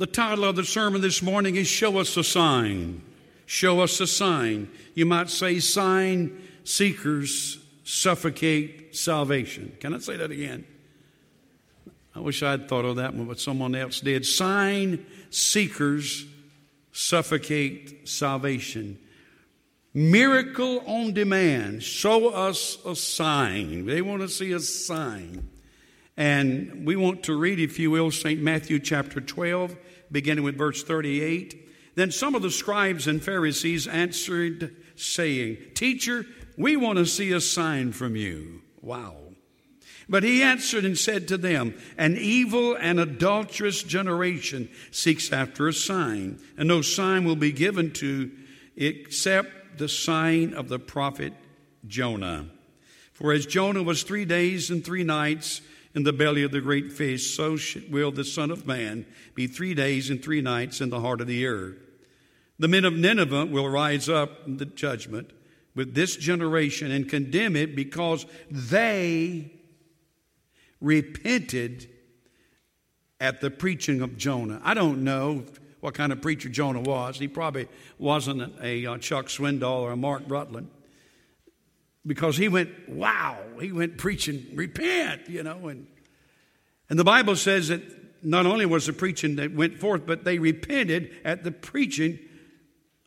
The 0.00 0.06
title 0.06 0.46
of 0.46 0.56
the 0.56 0.64
sermon 0.64 1.02
this 1.02 1.20
morning 1.20 1.56
is 1.56 1.66
Show 1.66 1.98
Us 1.98 2.16
a 2.16 2.24
Sign. 2.24 3.02
Show 3.44 3.80
us 3.80 4.00
a 4.00 4.06
sign. 4.06 4.70
You 4.94 5.04
might 5.04 5.28
say, 5.28 5.58
Sign 5.58 6.40
seekers 6.64 7.58
suffocate 7.84 8.96
salvation. 8.96 9.76
Can 9.78 9.92
I 9.92 9.98
say 9.98 10.16
that 10.16 10.30
again? 10.30 10.64
I 12.14 12.20
wish 12.20 12.42
I'd 12.42 12.66
thought 12.66 12.86
of 12.86 12.96
that 12.96 13.12
one, 13.12 13.26
but 13.26 13.38
someone 13.40 13.74
else 13.74 14.00
did. 14.00 14.24
Sign 14.24 15.04
seekers 15.28 16.24
suffocate 16.92 18.08
salvation. 18.08 18.98
Miracle 19.92 20.82
on 20.86 21.12
demand. 21.12 21.82
Show 21.82 22.30
us 22.30 22.78
a 22.86 22.96
sign. 22.96 23.84
They 23.84 24.00
want 24.00 24.22
to 24.22 24.30
see 24.30 24.52
a 24.52 24.60
sign. 24.60 25.50
And 26.16 26.86
we 26.86 26.96
want 26.96 27.22
to 27.24 27.36
read, 27.36 27.58
if 27.58 27.78
you 27.78 27.90
will, 27.90 28.10
St. 28.10 28.40
Matthew 28.40 28.78
chapter 28.78 29.20
12, 29.20 29.76
beginning 30.10 30.44
with 30.44 30.58
verse 30.58 30.82
38. 30.82 31.68
Then 31.94 32.10
some 32.10 32.34
of 32.34 32.42
the 32.42 32.50
scribes 32.50 33.06
and 33.06 33.22
Pharisees 33.22 33.86
answered, 33.86 34.76
saying, 34.96 35.58
Teacher, 35.74 36.26
we 36.56 36.76
want 36.76 36.98
to 36.98 37.06
see 37.06 37.32
a 37.32 37.40
sign 37.40 37.92
from 37.92 38.16
you. 38.16 38.62
Wow. 38.82 39.16
But 40.08 40.24
he 40.24 40.42
answered 40.42 40.84
and 40.84 40.98
said 40.98 41.28
to 41.28 41.38
them, 41.38 41.74
An 41.96 42.16
evil 42.16 42.74
and 42.74 42.98
adulterous 42.98 43.82
generation 43.82 44.68
seeks 44.90 45.32
after 45.32 45.68
a 45.68 45.72
sign, 45.72 46.40
and 46.58 46.66
no 46.66 46.82
sign 46.82 47.24
will 47.24 47.36
be 47.36 47.52
given 47.52 47.92
to 47.92 48.30
except 48.76 49.78
the 49.78 49.88
sign 49.88 50.52
of 50.54 50.68
the 50.68 50.80
prophet 50.80 51.32
Jonah. 51.86 52.46
For 53.12 53.32
as 53.32 53.46
Jonah 53.46 53.82
was 53.82 54.02
three 54.02 54.24
days 54.24 54.70
and 54.70 54.84
three 54.84 55.04
nights 55.04 55.60
in 55.94 56.04
the 56.04 56.12
belly 56.12 56.42
of 56.42 56.52
the 56.52 56.60
great 56.60 56.92
fish, 56.92 57.34
so 57.34 57.56
will 57.90 58.12
the 58.12 58.24
Son 58.24 58.50
of 58.50 58.66
Man 58.66 59.06
be 59.34 59.46
three 59.46 59.74
days 59.74 60.10
and 60.10 60.22
three 60.22 60.40
nights 60.40 60.80
in 60.80 60.90
the 60.90 61.00
heart 61.00 61.20
of 61.20 61.26
the 61.26 61.46
earth. 61.46 61.78
The 62.58 62.68
men 62.68 62.84
of 62.84 62.94
Nineveh 62.94 63.46
will 63.46 63.68
rise 63.68 64.08
up 64.08 64.46
in 64.46 64.58
the 64.58 64.66
judgment 64.66 65.30
with 65.74 65.94
this 65.94 66.16
generation 66.16 66.90
and 66.90 67.08
condemn 67.08 67.56
it 67.56 67.74
because 67.74 68.26
they 68.50 69.50
repented 70.80 71.88
at 73.20 73.40
the 73.40 73.50
preaching 73.50 74.00
of 74.00 74.16
Jonah. 74.16 74.60
I 74.62 74.74
don't 74.74 75.04
know 75.04 75.44
what 75.80 75.94
kind 75.94 76.12
of 76.12 76.20
preacher 76.20 76.48
Jonah 76.48 76.80
was. 76.80 77.18
He 77.18 77.28
probably 77.28 77.68
wasn't 77.98 78.42
a, 78.60 78.84
a 78.84 78.92
uh, 78.92 78.98
Chuck 78.98 79.26
Swindoll 79.26 79.80
or 79.80 79.92
a 79.92 79.96
Mark 79.96 80.22
Rutland 80.26 80.68
because 82.06 82.36
he 82.36 82.48
went, 82.48 82.88
wow, 82.88 83.38
he 83.60 83.72
went 83.72 83.98
preaching, 83.98 84.46
repent, 84.54 85.28
you 85.28 85.42
know. 85.42 85.68
And, 85.68 85.86
and 86.88 86.98
the 86.98 87.04
Bible 87.04 87.36
says 87.36 87.68
that 87.68 87.82
not 88.24 88.46
only 88.46 88.66
was 88.66 88.86
the 88.86 88.92
preaching 88.92 89.36
that 89.36 89.54
went 89.54 89.78
forth, 89.78 90.06
but 90.06 90.24
they 90.24 90.38
repented 90.38 91.10
at 91.24 91.44
the 91.44 91.50
preaching 91.50 92.18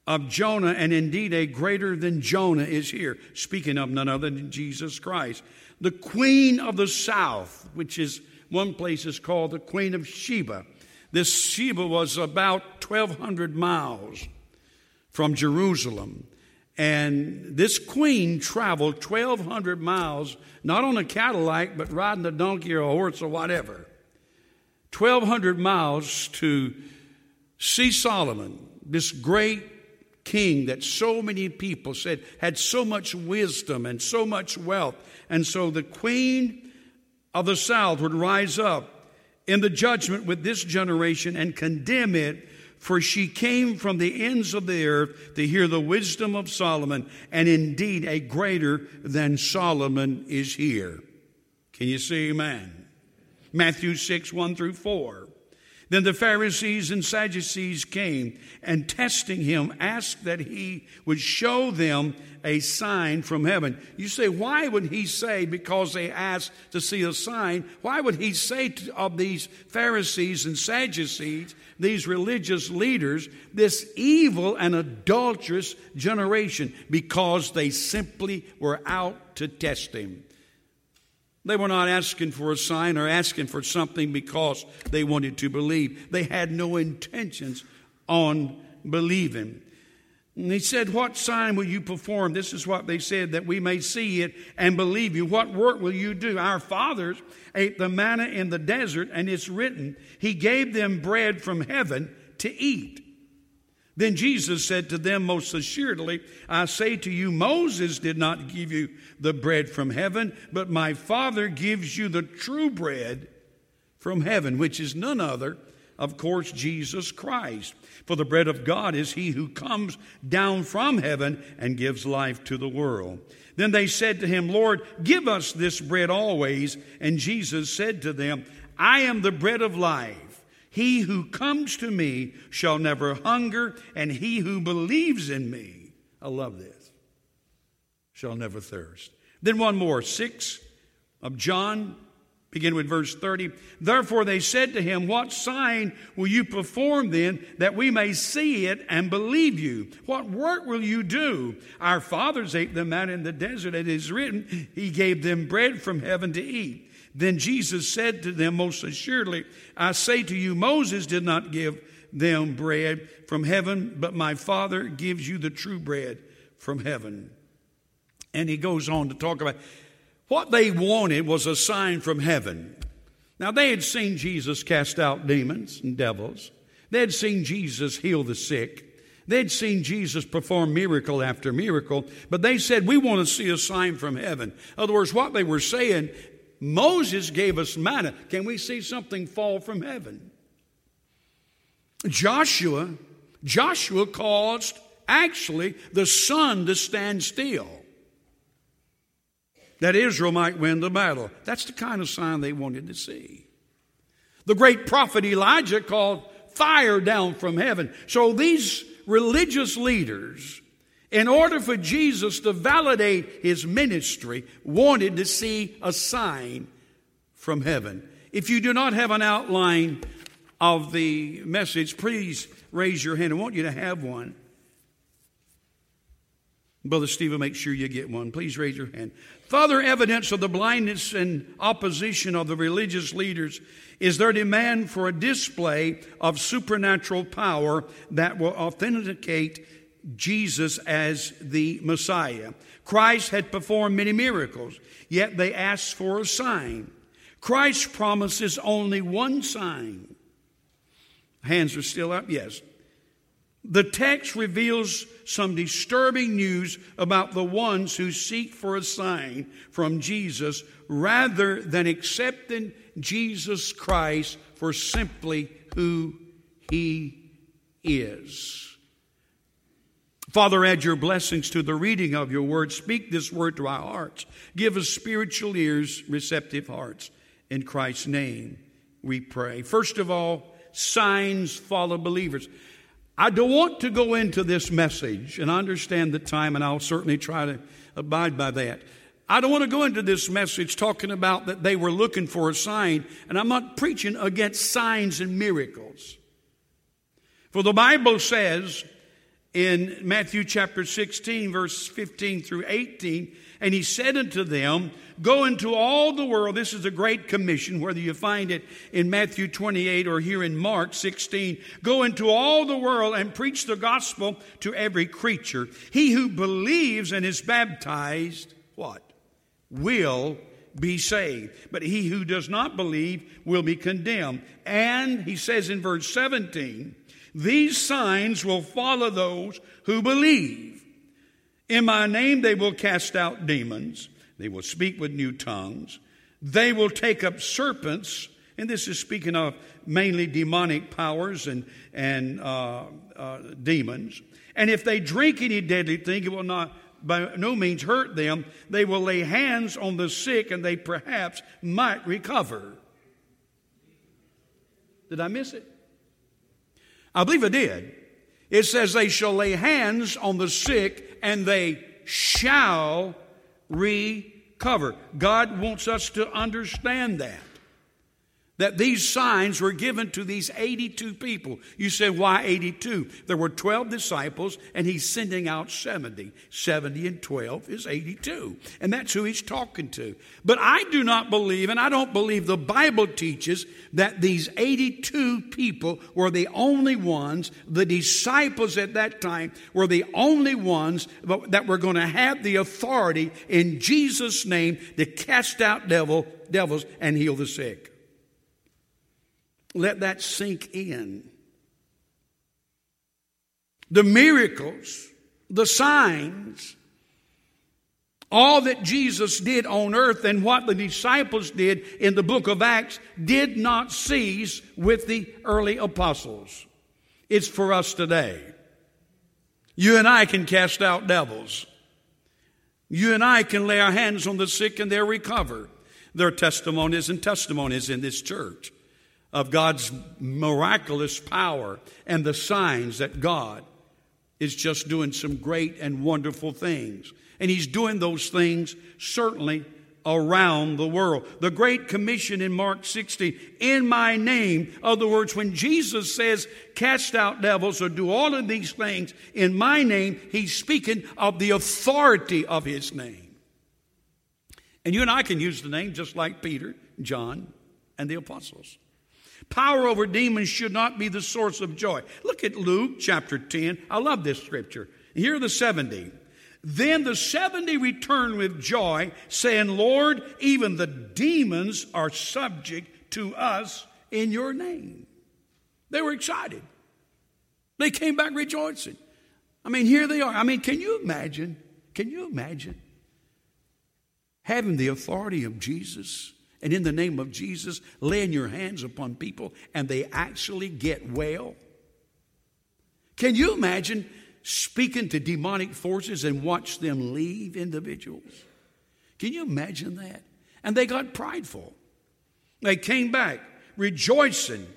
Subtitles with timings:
[0.05, 4.51] of Jonah, and indeed a greater than Jonah is here, speaking of none other than
[4.51, 5.43] Jesus Christ.
[5.79, 10.65] The Queen of the South, which is one place is called the Queen of Sheba.
[11.11, 14.27] This Sheba was about 1,200 miles
[15.09, 16.27] from Jerusalem.
[16.77, 22.81] And this queen traveled 1,200 miles, not on a Cadillac, but riding a donkey or
[22.81, 23.85] a horse or whatever.
[24.97, 26.73] 1,200 miles to
[27.59, 29.63] see Solomon, this great
[30.23, 34.95] king that so many people said had so much wisdom and so much wealth.
[35.29, 36.71] And so the queen
[37.33, 38.89] of the south would rise up
[39.47, 42.47] in the judgment with this generation and condemn it,
[42.83, 47.09] for she came from the ends of the earth to hear the wisdom of Solomon,
[47.31, 51.01] and indeed a greater than Solomon is here.
[51.71, 52.89] Can you see, amen?
[53.53, 55.29] Matthew 6, 1 through 4.
[55.93, 62.15] Then the Pharisees and Sadducees came and testing him asked that he would show them
[62.43, 63.79] a sign from heaven.
[63.95, 68.15] You say, why would he say, because they asked to see a sign, why would
[68.15, 75.75] he say to, of these Pharisees and Sadducees, these religious leaders, this evil and adulterous
[75.95, 76.73] generation?
[76.89, 80.23] Because they simply were out to test him.
[81.45, 85.49] They were not asking for a sign or asking for something because they wanted to
[85.49, 86.11] believe.
[86.11, 87.65] They had no intentions
[88.07, 89.61] on believing.
[90.35, 92.33] And he said, What sign will you perform?
[92.33, 95.25] This is what they said, that we may see it and believe you.
[95.25, 96.39] What work will you do?
[96.39, 97.21] Our fathers
[97.53, 102.15] ate the manna in the desert, and it's written, He gave them bread from heaven
[102.39, 103.01] to eat.
[103.95, 108.71] Then Jesus said to them, Most assuredly, I say to you, Moses did not give
[108.71, 108.89] you
[109.19, 113.27] the bread from heaven, but my Father gives you the true bread
[113.99, 115.57] from heaven, which is none other,
[115.99, 117.75] of course, Jesus Christ.
[118.05, 122.43] For the bread of God is he who comes down from heaven and gives life
[122.45, 123.19] to the world.
[123.55, 126.77] Then they said to him, Lord, give us this bread always.
[126.99, 128.45] And Jesus said to them,
[128.77, 130.32] I am the bread of life.
[130.73, 136.29] He who comes to me shall never hunger, and he who believes in me, I
[136.29, 136.89] love this,
[138.11, 139.11] shall never thirst.
[139.43, 140.59] Then one more, 6
[141.21, 141.95] of John,
[142.49, 143.51] begin with verse 30.
[143.81, 148.65] Therefore they said to him, What sign will you perform then that we may see
[148.65, 149.91] it and believe you?
[150.07, 151.55] What work will you do?
[151.79, 153.75] Our fathers ate the manna in the desert.
[153.75, 156.89] It is written, He gave them bread from heaven to eat.
[157.15, 159.45] Then Jesus said to them, Most assuredly,
[159.77, 164.83] I say to you, Moses did not give them bread from heaven, but my Father
[164.83, 166.19] gives you the true bread
[166.57, 167.31] from heaven.
[168.33, 169.57] And he goes on to talk about
[170.27, 172.75] what they wanted was a sign from heaven.
[173.39, 176.51] Now, they had seen Jesus cast out demons and devils,
[176.89, 178.89] they had seen Jesus heal the sick.
[179.25, 183.57] They'd seen Jesus perform miracle after miracle, but they said, We want to see a
[183.57, 184.51] sign from heaven.
[184.51, 186.09] In other words, what they were saying,
[186.63, 188.13] Moses gave us manna.
[188.29, 190.31] Can we see something fall from heaven?
[192.07, 192.89] Joshua,
[193.43, 197.67] Joshua caused actually the sun to stand still
[199.81, 201.29] that Israel might win the battle.
[201.43, 203.45] That's the kind of sign they wanted to see.
[204.45, 206.23] The great prophet Elijah called
[206.53, 207.93] fire down from heaven.
[208.07, 210.61] So these religious leaders,
[211.13, 216.67] in order for Jesus to validate his ministry, wanted to see a sign
[217.35, 218.09] from heaven.
[218.31, 220.03] If you do not have an outline
[220.59, 223.31] of the message, please raise your hand.
[223.31, 224.33] I want you to have one.
[226.83, 228.31] Brother Stephen, make sure you get one.
[228.31, 229.11] Please raise your hand.
[229.49, 233.61] Further evidence of the blindness and opposition of the religious leaders
[233.99, 239.65] is their demand for a display of supernatural power that will authenticate
[240.15, 242.53] Jesus as the Messiah.
[242.85, 244.79] Christ had performed many miracles,
[245.09, 246.91] yet they asked for a sign.
[247.39, 250.15] Christ promises only one sign.
[251.41, 252.29] Hands are still up?
[252.29, 252.61] Yes.
[253.65, 260.01] The text reveals some disturbing news about the ones who seek for a sign from
[260.01, 266.15] Jesus rather than accepting Jesus Christ for simply who
[266.69, 267.31] he
[267.83, 268.72] is.
[270.33, 272.71] Father, add your blessings to the reading of your word.
[272.71, 274.25] Speak this word to our hearts.
[274.55, 277.11] Give us spiritual ears, receptive hearts.
[277.51, 278.57] In Christ's name
[279.03, 279.61] we pray.
[279.61, 282.49] First of all, signs follow believers.
[283.15, 286.79] I don't want to go into this message, and I understand the time, and I'll
[286.79, 287.59] certainly try to
[287.95, 288.81] abide by that.
[289.29, 292.49] I don't want to go into this message talking about that they were looking for
[292.49, 296.17] a sign, and I'm not preaching against signs and miracles.
[297.51, 298.83] For the Bible says
[299.53, 304.91] in Matthew chapter 16, verse 15 through 18, and he said unto them,
[305.21, 306.55] Go into all the world.
[306.55, 310.57] This is a great commission, whether you find it in Matthew 28 or here in
[310.57, 311.59] Mark 16.
[311.83, 315.67] Go into all the world and preach the gospel to every creature.
[315.91, 319.03] He who believes and is baptized, what?
[319.69, 320.37] Will
[320.77, 321.53] be saved.
[321.71, 324.41] But he who does not believe will be condemned.
[324.65, 326.95] And he says in verse 17,
[327.35, 330.83] these signs will follow those who believe.
[331.69, 334.09] In my name they will cast out demons.
[334.37, 335.99] They will speak with new tongues.
[336.41, 338.27] They will take up serpents.
[338.57, 342.85] And this is speaking of mainly demonic powers and, and uh,
[343.15, 344.21] uh, demons.
[344.55, 348.45] And if they drink any deadly thing, it will not by no means hurt them.
[348.69, 352.73] They will lay hands on the sick and they perhaps might recover.
[355.09, 355.72] Did I miss it?
[357.15, 357.95] I believe I did.
[358.49, 363.15] It says they shall lay hands on the sick and they shall
[363.69, 364.95] recover.
[365.17, 367.39] God wants us to understand that
[368.57, 371.59] that these signs were given to these 82 people.
[371.75, 373.09] You said, why 82?
[373.25, 376.31] There were 12 disciples, and he's sending out 70.
[376.51, 378.55] 70 and 12 is 82.
[378.79, 380.15] And that's who he's talking to.
[380.45, 385.41] But I do not believe, and I don't believe the Bible teaches that these 82
[385.49, 391.07] people were the only ones, the disciples at that time were the only ones
[391.47, 396.85] that were going to have the authority in Jesus' name to cast out devil, devils
[397.01, 397.92] and heal the sick.
[399.73, 401.23] Let that sink in.
[403.89, 405.07] The miracles,
[405.49, 406.75] the signs,
[408.31, 412.63] all that Jesus did on earth and what the disciples did in the book of
[412.63, 416.65] Acts did not cease with the early apostles.
[417.29, 418.41] It's for us today.
[419.75, 421.67] You and I can cast out devils.
[422.89, 425.69] You and I can lay our hands on the sick and they'll recover.
[426.15, 428.71] There are testimonies and testimonies in this church
[429.33, 433.65] of God's miraculous power and the signs that God
[434.39, 437.11] is just doing some great and wonderful things.
[437.39, 439.65] And He's doing those things certainly
[440.05, 441.25] around the world.
[441.39, 447.15] The Great Commission in Mark 16, in my name, other words, when Jesus says, cast
[447.15, 451.51] out devils or do all of these things in my name, He's speaking of the
[451.51, 453.35] authority of His name.
[454.85, 457.51] And you and I can use the name just like Peter, John,
[457.97, 458.77] and the apostles.
[459.49, 462.01] Power over demons should not be the source of joy.
[462.23, 463.77] Look at Luke chapter 10.
[463.89, 464.89] I love this scripture.
[465.13, 466.11] Here are the 70.
[466.63, 473.85] Then the 70 returned with joy, saying, Lord, even the demons are subject to us
[474.11, 475.05] in your name.
[475.89, 476.61] They were excited.
[477.79, 478.97] They came back rejoicing.
[479.65, 480.33] I mean, here they are.
[480.33, 481.57] I mean, can you imagine?
[481.93, 482.81] Can you imagine
[484.43, 489.15] having the authority of Jesus and in the name of Jesus, laying your hands upon
[489.15, 491.53] people and they actually get well?
[493.15, 494.09] Can you imagine
[494.41, 498.33] speaking to demonic forces and watch them leave individuals?
[499.19, 500.23] Can you imagine that?
[500.63, 501.73] And they got prideful.
[502.61, 503.41] They came back
[503.77, 504.67] rejoicing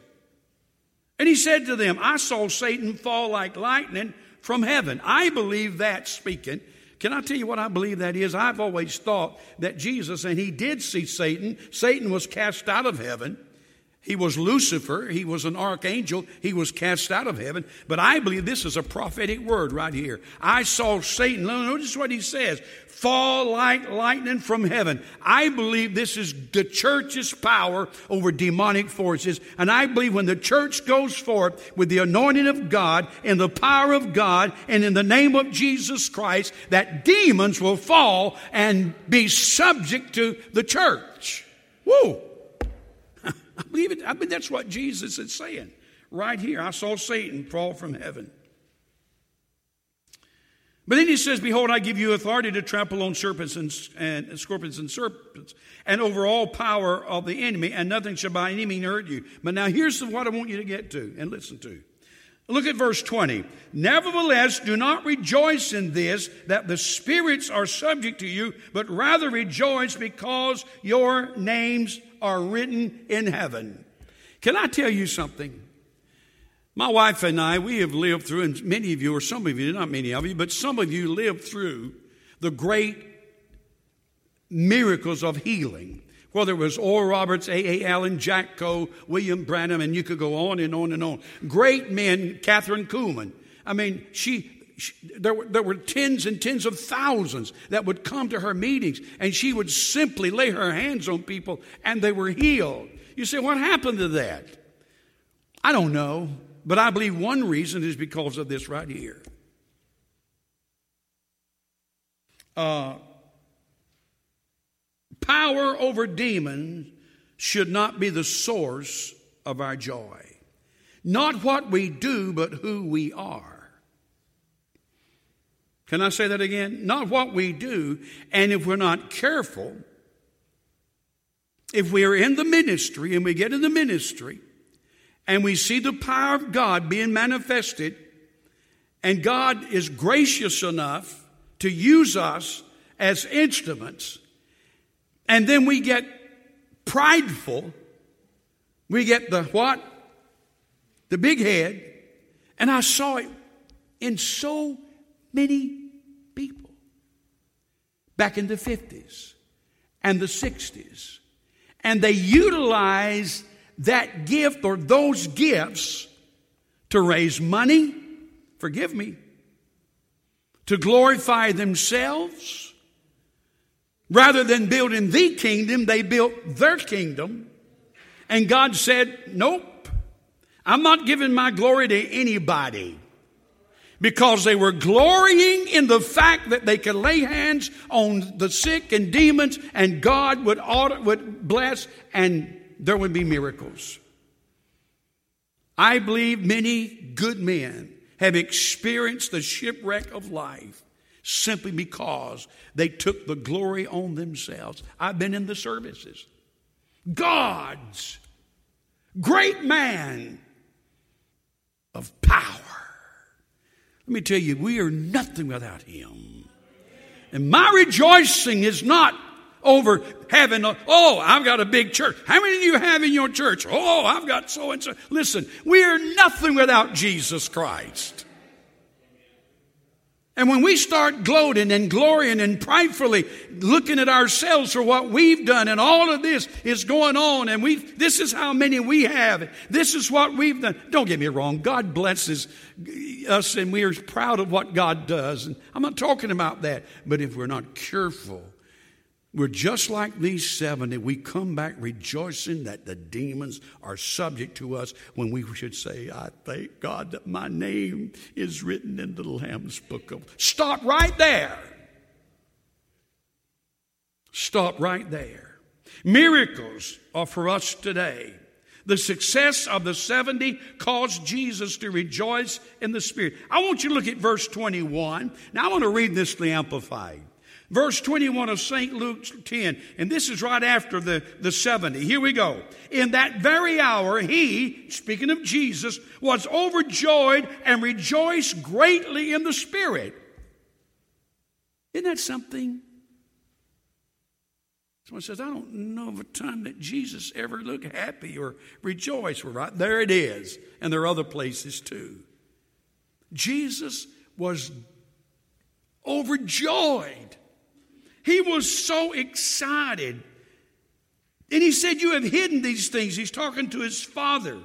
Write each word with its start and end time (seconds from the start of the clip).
And 1.19 1.29
he 1.29 1.35
said 1.35 1.67
to 1.67 1.77
them, 1.77 1.99
I 2.01 2.19
saw 2.19 2.49
Satan 2.49 2.95
fall 2.95 3.31
like 3.31 3.57
lightning 3.57 4.13
from 4.43 4.63
heaven. 4.63 5.01
I 5.03 5.31
believe 5.31 5.79
that 5.79 6.09
speaking. 6.09 6.61
Can 6.99 7.13
I 7.13 7.21
tell 7.21 7.37
you 7.37 7.47
what 7.47 7.59
I 7.59 7.69
believe 7.69 7.99
that 7.99 8.17
is? 8.17 8.35
I've 8.35 8.61
always 8.61 8.99
thought 8.99 9.39
that 9.59 9.77
Jesus, 9.77 10.25
and 10.25 10.39
he 10.39 10.51
did 10.51 10.83
see 10.83 11.05
Satan, 11.05 11.59
Satan 11.71 12.11
was 12.11 12.27
cast 12.27 12.69
out 12.69 12.87
of 12.87 12.99
heaven. 12.99 13.37
He 14.07 14.15
was 14.15 14.39
Lucifer. 14.39 15.09
He 15.11 15.25
was 15.25 15.45
an 15.45 15.57
archangel. 15.57 16.27
He 16.41 16.53
was 16.53 16.71
cast 16.71 17.11
out 17.11 17.27
of 17.27 17.39
heaven. 17.39 17.65
But 17.89 17.99
I 17.99 18.21
believe 18.21 18.47
this 18.47 18.65
is 18.65 18.77
a 18.77 18.83
prophetic 18.85 19.41
word 19.41 19.73
right 19.73 19.93
here. 19.93 20.21
I 20.41 20.63
saw 20.63 21.01
Satan. 21.01 21.43
Notice 21.43 21.97
what 21.97 22.13
he 22.13 22.21
says 22.21 22.63
fall 22.87 23.51
like 23.51 23.91
lightning 23.91 24.39
from 24.39 24.63
heaven. 24.63 25.03
I 25.21 25.49
believe 25.49 25.97
this 25.97 26.17
is 26.17 26.33
the 26.53 26.63
church's 26.63 27.35
power 27.35 27.89
over 28.09 28.31
demonic 28.31 28.91
forces. 28.91 29.41
And 29.59 29.73
I 29.73 29.87
believe 29.87 30.15
when 30.15 30.27
the 30.27 30.37
church 30.37 30.87
goes 30.87 31.17
forth 31.17 31.77
with 31.77 31.89
the 31.89 31.99
anointing 31.99 32.47
of 32.47 32.71
God 32.71 33.09
and 33.25 33.41
the 33.41 33.49
power 33.49 33.93
of 33.93 34.13
God 34.13 34.53
and 34.69 34.85
in 34.85 34.95
the 34.95 35.03
name 35.03 35.35
of 35.35 35.51
Jesus 35.51 36.09
Christ, 36.09 36.53
that 36.71 37.05
demons 37.05 37.61
will 37.61 37.77
fall 37.77 38.37
and 38.53 38.95
be 39.09 39.27
subject 39.27 40.15
to 40.15 40.37
the 40.53 40.63
church. 40.63 41.45
Woo! 41.85 42.21
I 44.07 44.15
mean, 44.15 44.29
that's 44.29 44.51
what 44.51 44.69
Jesus 44.69 45.19
is 45.19 45.35
saying 45.35 45.73
right 46.11 46.39
here. 46.39 46.61
I 46.61 46.71
saw 46.71 46.97
Satan 46.97 47.45
fall 47.45 47.75
from 47.75 47.95
heaven. 47.95 48.31
But 50.89 50.97
then 50.97 51.09
he 51.09 51.17
says, 51.17 51.41
Behold, 51.41 51.71
I 51.71 51.81
give 51.81 51.99
you 51.99 52.13
authority 52.13 52.53
to 52.53 52.63
trample 52.63 53.03
on 53.03 53.17
serpents 53.17 53.57
and, 53.57 53.75
and, 53.99 54.39
scorpions 54.39 54.79
and 54.79 54.89
serpents, 54.89 55.55
and 55.85 56.01
over 56.01 56.27
all 56.27 56.47
power 56.47 57.05
of 57.05 57.27
the 57.27 57.43
enemy, 57.43 57.73
and 57.73 57.89
nothing 57.89 58.15
shall 58.15 58.31
by 58.31 58.53
any 58.53 58.67
means 58.67 58.85
hurt 58.85 59.09
you. 59.09 59.25
But 59.43 59.55
now 59.55 59.67
here's 59.67 60.03
what 60.05 60.29
I 60.29 60.31
want 60.31 60.49
you 60.49 60.59
to 60.59 60.65
get 60.65 60.93
to 60.93 61.15
and 61.19 61.31
listen 61.31 61.59
to. 61.59 61.83
Look 62.49 62.67
at 62.67 62.77
verse 62.77 63.03
20. 63.03 63.45
Nevertheless, 63.73 64.61
do 64.61 64.77
not 64.77 65.05
rejoice 65.05 65.73
in 65.73 65.93
this, 65.93 66.31
that 66.47 66.69
the 66.69 66.77
spirits 66.77 67.51
are 67.51 67.67
subject 67.67 68.21
to 68.21 68.27
you, 68.29 68.55
but 68.73 68.89
rather 68.89 69.29
rejoice 69.29 69.97
because 69.97 70.65
your 70.83 71.35
names 71.37 72.01
are 72.23 72.41
written 72.41 73.07
in 73.09 73.27
heaven. 73.27 73.85
Can 74.47 74.57
I 74.57 74.69
tell 74.69 74.89
you 74.89 75.09
something? 75.09 75.61
My 76.77 76.87
wife 76.87 77.25
and 77.25 77.41
I, 77.41 77.59
we 77.59 77.79
have 77.79 77.93
lived 77.93 78.29
through, 78.29 78.43
and 78.43 78.63
many 78.63 78.93
of 78.93 79.03
you, 79.03 79.13
or 79.13 79.21
some 79.21 79.45
of 79.45 79.59
you, 79.59 79.73
not 79.73 79.91
many 79.91 80.15
of 80.15 80.25
you, 80.25 80.37
but 80.37 80.53
some 80.53 80.79
of 80.79 80.93
you 80.93 81.13
lived 81.13 81.43
through 81.43 81.95
the 82.39 82.53
great 82.53 82.97
miracles 84.49 85.25
of 85.25 85.39
healing. 85.39 86.01
Whether 86.31 86.53
it 86.53 86.59
was 86.59 86.79
Oral 86.79 87.09
Roberts, 87.09 87.49
A.A. 87.49 87.85
Allen, 87.85 88.21
Jack 88.21 88.57
Coe, 88.57 88.89
William 89.09 89.43
Branham, 89.43 89.81
and 89.81 89.97
you 89.97 90.05
could 90.05 90.21
go 90.21 90.49
on 90.49 90.61
and 90.61 90.77
on 90.77 90.93
and 90.93 91.03
on. 91.03 91.21
Great 91.49 91.91
men, 91.91 92.39
Kathryn 92.41 92.87
Kuhlman. 92.87 93.33
I 93.67 93.73
mean, 93.73 94.07
she, 94.13 94.49
there, 95.19 95.35
were, 95.35 95.47
there 95.47 95.65
were 95.65 95.75
tens 95.75 96.25
and 96.25 96.41
tens 96.41 96.67
of 96.67 96.79
thousands 96.79 97.53
that 97.71 97.85
would 97.85 98.05
come 98.05 98.29
to 98.29 98.39
her 98.39 98.55
meetings, 98.55 99.01
and 99.19 99.35
she 99.35 99.53
would 99.53 99.73
simply 99.73 100.31
lay 100.31 100.51
her 100.51 100.73
hands 100.73 101.09
on 101.09 101.25
people, 101.25 101.61
and 101.83 102.01
they 102.01 102.13
were 102.13 102.29
healed. 102.29 102.91
You 103.17 103.25
say, 103.25 103.39
what 103.39 103.57
happened 103.57 103.99
to 103.99 104.09
that? 104.09 104.45
I 105.65 105.73
don't 105.73 105.93
know, 105.93 106.29
but 106.65 106.79
I 106.79 106.91
believe 106.91 107.19
one 107.19 107.49
reason 107.49 107.83
is 107.83 107.97
because 107.97 108.39
of 108.39 108.49
this 108.49 108.69
right 108.69 108.89
here. 108.89 109.23
Uh, 112.57 112.95
power 115.21 115.77
over 115.81 116.07
demons 116.07 116.93
should 117.37 117.69
not 117.69 117.99
be 117.99 118.11
the 118.11 118.25
source 118.25 119.15
of 119.45 119.61
our 119.61 119.77
joy. 119.77 120.21
Not 121.03 121.43
what 121.43 121.71
we 121.71 121.89
do, 121.89 122.33
but 122.33 122.53
who 122.53 122.89
we 122.89 123.13
are. 123.13 123.71
Can 125.87 126.03
I 126.03 126.09
say 126.09 126.29
that 126.29 126.41
again? 126.41 126.85
Not 126.87 127.09
what 127.09 127.33
we 127.33 127.53
do, 127.53 127.99
and 128.33 128.53
if 128.53 128.67
we're 128.67 128.77
not 128.77 129.09
careful, 129.09 129.77
if 131.73 131.93
we 131.93 132.05
are 132.05 132.15
in 132.15 132.37
the 132.37 132.45
ministry 132.45 133.15
and 133.17 133.25
we 133.25 133.35
get 133.35 133.53
in 133.53 133.61
the 133.61 133.69
ministry 133.69 134.41
and 135.27 135.43
we 135.43 135.57
see 135.57 135.81
the 135.81 135.93
power 135.93 136.37
of 136.37 136.53
God 136.53 136.89
being 136.89 137.13
manifested, 137.13 137.97
and 139.03 139.23
God 139.23 139.73
is 139.73 139.89
gracious 139.89 140.63
enough 140.63 141.25
to 141.61 141.69
use 141.69 142.17
us 142.17 142.63
as 142.99 143.25
instruments, 143.25 144.19
and 145.29 145.47
then 145.47 145.67
we 145.67 145.81
get 145.81 146.05
prideful, 146.85 147.73
we 148.89 149.05
get 149.05 149.31
the 149.31 149.43
what? 149.45 149.83
The 151.09 151.19
big 151.19 151.41
head, 151.41 151.83
and 152.59 152.71
I 152.71 152.81
saw 152.81 153.17
it 153.17 153.29
in 154.01 154.19
so 154.19 154.79
many 155.33 155.91
people 156.35 156.71
back 158.17 158.39
in 158.39 158.47
the 158.47 158.55
50s 158.55 159.35
and 160.03 160.21
the 160.21 160.27
60s. 160.27 161.19
And 161.87 162.03
they 162.03 162.11
utilized 162.11 163.45
that 163.79 164.27
gift 164.27 164.65
or 164.65 164.77
those 164.77 165.29
gifts 165.29 166.09
to 166.91 167.01
raise 167.01 167.41
money, 167.41 167.95
forgive 168.59 168.93
me, 168.93 169.15
to 170.67 170.79
glorify 170.79 171.53
themselves. 171.53 172.75
Rather 174.11 174.43
than 174.43 174.67
building 174.67 175.13
the 175.13 175.37
kingdom, 175.37 175.87
they 175.87 176.03
built 176.03 176.33
their 176.57 176.77
kingdom. 176.77 177.49
And 178.29 178.49
God 178.49 178.75
said, 178.75 179.17
Nope, 179.33 179.89
I'm 180.65 180.83
not 180.83 181.07
giving 181.07 181.33
my 181.33 181.53
glory 181.53 181.87
to 181.87 182.09
anybody 182.11 182.99
because 184.01 184.45
they 184.45 184.55
were 184.55 184.73
glorying 184.73 185.69
in 185.69 185.87
the 185.87 186.01
fact 186.01 186.51
that 186.51 186.67
they 186.67 186.79
could 186.79 186.95
lay 186.95 187.21
hands 187.21 187.71
on 187.91 188.39
the 188.39 188.51
sick 188.51 188.93
and 188.93 189.13
demons 189.13 189.59
and 189.75 190.01
God 190.01 190.45
would, 190.45 190.59
order, 190.59 191.01
would 191.01 191.47
bless 191.47 191.89
and 192.13 192.61
there 192.79 192.97
would 192.97 193.13
be 193.13 193.25
miracles. 193.25 193.99
I 195.79 195.99
believe 195.99 196.45
many 196.45 196.89
good 196.89 197.39
men 197.39 197.93
have 198.19 198.35
experienced 198.35 199.31
the 199.31 199.43
shipwreck 199.43 200.13
of 200.13 200.31
life 200.31 200.83
simply 201.23 201.71
because 201.71 202.47
they 202.75 202.89
took 202.89 203.27
the 203.27 203.35
glory 203.35 203.87
on 203.87 204.15
themselves. 204.15 204.83
I've 204.99 205.19
been 205.19 205.35
in 205.35 205.47
the 205.47 205.55
services. 205.55 206.25
God's 207.13 208.19
great 209.21 209.65
man 209.65 210.39
of 211.95 212.21
power 212.21 212.61
let 214.07 214.15
me 214.15 214.21
tell 214.21 214.39
you, 214.39 214.57
we 214.57 214.79
are 214.81 214.91
nothing 214.91 215.49
without 215.49 215.83
Him. 215.83 216.49
And 217.33 217.51
my 217.51 217.71
rejoicing 217.75 218.63
is 218.63 218.83
not 218.83 219.15
over 219.63 220.03
having, 220.31 220.65
a, 220.65 220.77
oh, 220.87 221.19
I've 221.19 221.45
got 221.45 221.61
a 221.61 221.65
big 221.65 221.93
church. 221.93 222.17
How 222.27 222.41
many 222.41 222.59
of 222.59 222.63
you 222.63 222.79
have 222.79 223.03
in 223.03 223.13
your 223.13 223.29
church? 223.29 223.67
Oh, 223.69 224.05
I've 224.05 224.29
got 224.29 224.51
so 224.51 224.71
and 224.71 224.83
so. 224.83 224.95
Listen, 225.11 225.49
we 225.65 225.83
are 225.83 225.99
nothing 225.99 226.55
without 226.55 226.95
Jesus 226.95 227.49
Christ. 227.49 228.26
And 230.39 230.51
when 230.51 230.61
we 230.61 230.77
start 230.77 231.25
gloating 231.25 231.73
and 231.73 231.91
glorying 231.91 232.41
and 232.41 232.61
pridefully 232.61 233.25
looking 233.53 233.99
at 233.99 234.11
ourselves 234.11 234.75
for 234.75 234.83
what 234.83 235.09
we've 235.09 235.47
done 235.47 235.67
and 235.67 235.81
all 235.81 236.13
of 236.13 236.23
this 236.23 236.47
is 236.63 236.85
going 236.85 237.17
on 237.17 237.49
and 237.49 237.63
we 237.63 237.77
this 237.77 238.21
is 238.21 238.33
how 238.33 238.53
many 238.53 238.79
we 238.79 239.05
have. 239.05 239.49
This 239.71 239.95
is 239.95 240.11
what 240.11 240.35
we've 240.35 240.61
done. 240.61 240.79
Don't 240.91 241.07
get 241.07 241.19
me 241.21 241.29
wrong. 241.29 241.63
God 241.63 241.95
blesses 241.95 242.49
us 243.27 243.57
and 243.57 243.73
we 243.73 243.83
are 243.85 243.95
proud 243.95 244.39
of 244.39 244.53
what 244.53 244.75
God 244.75 245.07
does. 245.07 245.47
And 245.47 245.57
I'm 245.75 245.81
not 245.81 245.97
talking 245.97 246.31
about 246.31 246.63
that. 246.63 246.85
But 247.07 247.23
if 247.23 247.35
we're 247.35 247.47
not 247.47 247.75
careful, 247.75 248.43
we're 249.37 249.49
just 249.49 249.91
like 249.91 250.19
these 250.19 250.51
70. 250.51 250.97
We 250.97 251.15
come 251.15 251.55
back 251.55 251.75
rejoicing 251.79 252.65
that 252.65 252.87
the 252.87 252.95
demons 252.95 253.61
are 253.83 253.99
subject 253.99 254.57
to 254.57 254.77
us 254.77 254.95
when 255.15 255.31
we 255.31 255.45
should 255.55 255.75
say, 255.75 256.11
I 256.11 256.31
thank 256.45 256.81
God 256.81 257.11
that 257.11 257.27
my 257.27 257.47
name 257.47 258.13
is 258.35 258.63
written 258.63 258.99
in 258.99 259.15
the 259.15 259.23
Lamb's 259.23 259.79
book 259.79 260.11
of. 260.11 260.25
Stop 260.39 260.83
right 260.85 261.17
there. 261.19 261.59
Stop 264.33 264.81
right 264.81 265.09
there. 265.11 265.59
Miracles 266.03 266.99
are 267.15 267.27
for 267.27 267.51
us 267.51 267.75
today. 267.75 268.33
The 268.87 268.97
success 268.97 269.67
of 269.67 269.85
the 269.85 269.95
70 269.95 270.59
caused 270.79 271.27
Jesus 271.27 271.77
to 271.79 271.91
rejoice 271.91 272.59
in 272.81 272.93
the 272.93 273.01
Spirit. 273.03 273.35
I 273.51 273.63
want 273.65 273.83
you 273.83 273.91
to 273.91 273.95
look 273.95 274.07
at 274.07 274.17
verse 274.17 274.49
21. 274.49 275.33
Now 275.53 275.67
I 275.67 275.69
want 275.73 275.83
to 275.83 275.89
read 275.91 276.15
this 276.15 276.37
the 276.37 276.53
Amplified. 276.53 277.21
Verse 277.71 278.01
21 278.01 278.49
of 278.49 278.61
St. 278.61 278.93
Luke 278.93 279.25
10, 279.45 279.81
and 279.99 280.11
this 280.11 280.29
is 280.29 280.41
right 280.41 280.63
after 280.63 281.01
the, 281.01 281.23
the 281.41 281.51
70. 281.51 281.99
Here 281.99 282.21
we 282.21 282.33
go. 282.33 282.63
In 282.93 283.11
that 283.11 283.41
very 283.41 283.81
hour, 283.81 284.21
he, 284.21 284.89
speaking 284.91 285.31
of 285.31 285.43
Jesus, 285.43 285.99
was 286.21 286.47
overjoyed 286.47 287.49
and 287.65 287.83
rejoiced 287.83 288.63
greatly 288.63 289.33
in 289.33 289.43
the 289.43 289.53
Spirit. 289.53 290.15
Isn't 291.93 292.05
that 292.05 292.19
something? 292.19 292.83
Someone 295.07 295.23
says, 295.23 295.41
I 295.41 295.45
don't 295.45 295.73
know 295.73 296.09
of 296.09 296.19
a 296.19 296.25
time 296.25 296.65
that 296.65 296.81
Jesus 296.81 297.33
ever 297.37 297.59
looked 297.59 297.85
happy 297.97 298.37
or 298.37 298.57
rejoiced. 298.83 299.45
Well, 299.45 299.55
right 299.55 299.77
there 299.77 300.01
it 300.01 300.11
is. 300.11 300.59
And 300.81 300.93
there 300.93 301.01
are 301.03 301.07
other 301.07 301.25
places 301.25 301.81
too. 301.81 302.21
Jesus 303.33 304.09
was 304.37 304.73
overjoyed. 306.05 307.36
He 308.27 308.41
was 308.41 308.69
so 308.69 309.13
excited. 309.13 310.21
And 311.53 311.63
he 311.63 311.71
said, 311.71 312.03
You 312.03 312.15
have 312.15 312.25
hidden 312.25 312.61
these 312.61 312.89
things. 312.89 313.15
He's 313.17 313.31
talking 313.31 313.71
to 313.71 313.81
his 313.81 314.03
father 314.03 314.59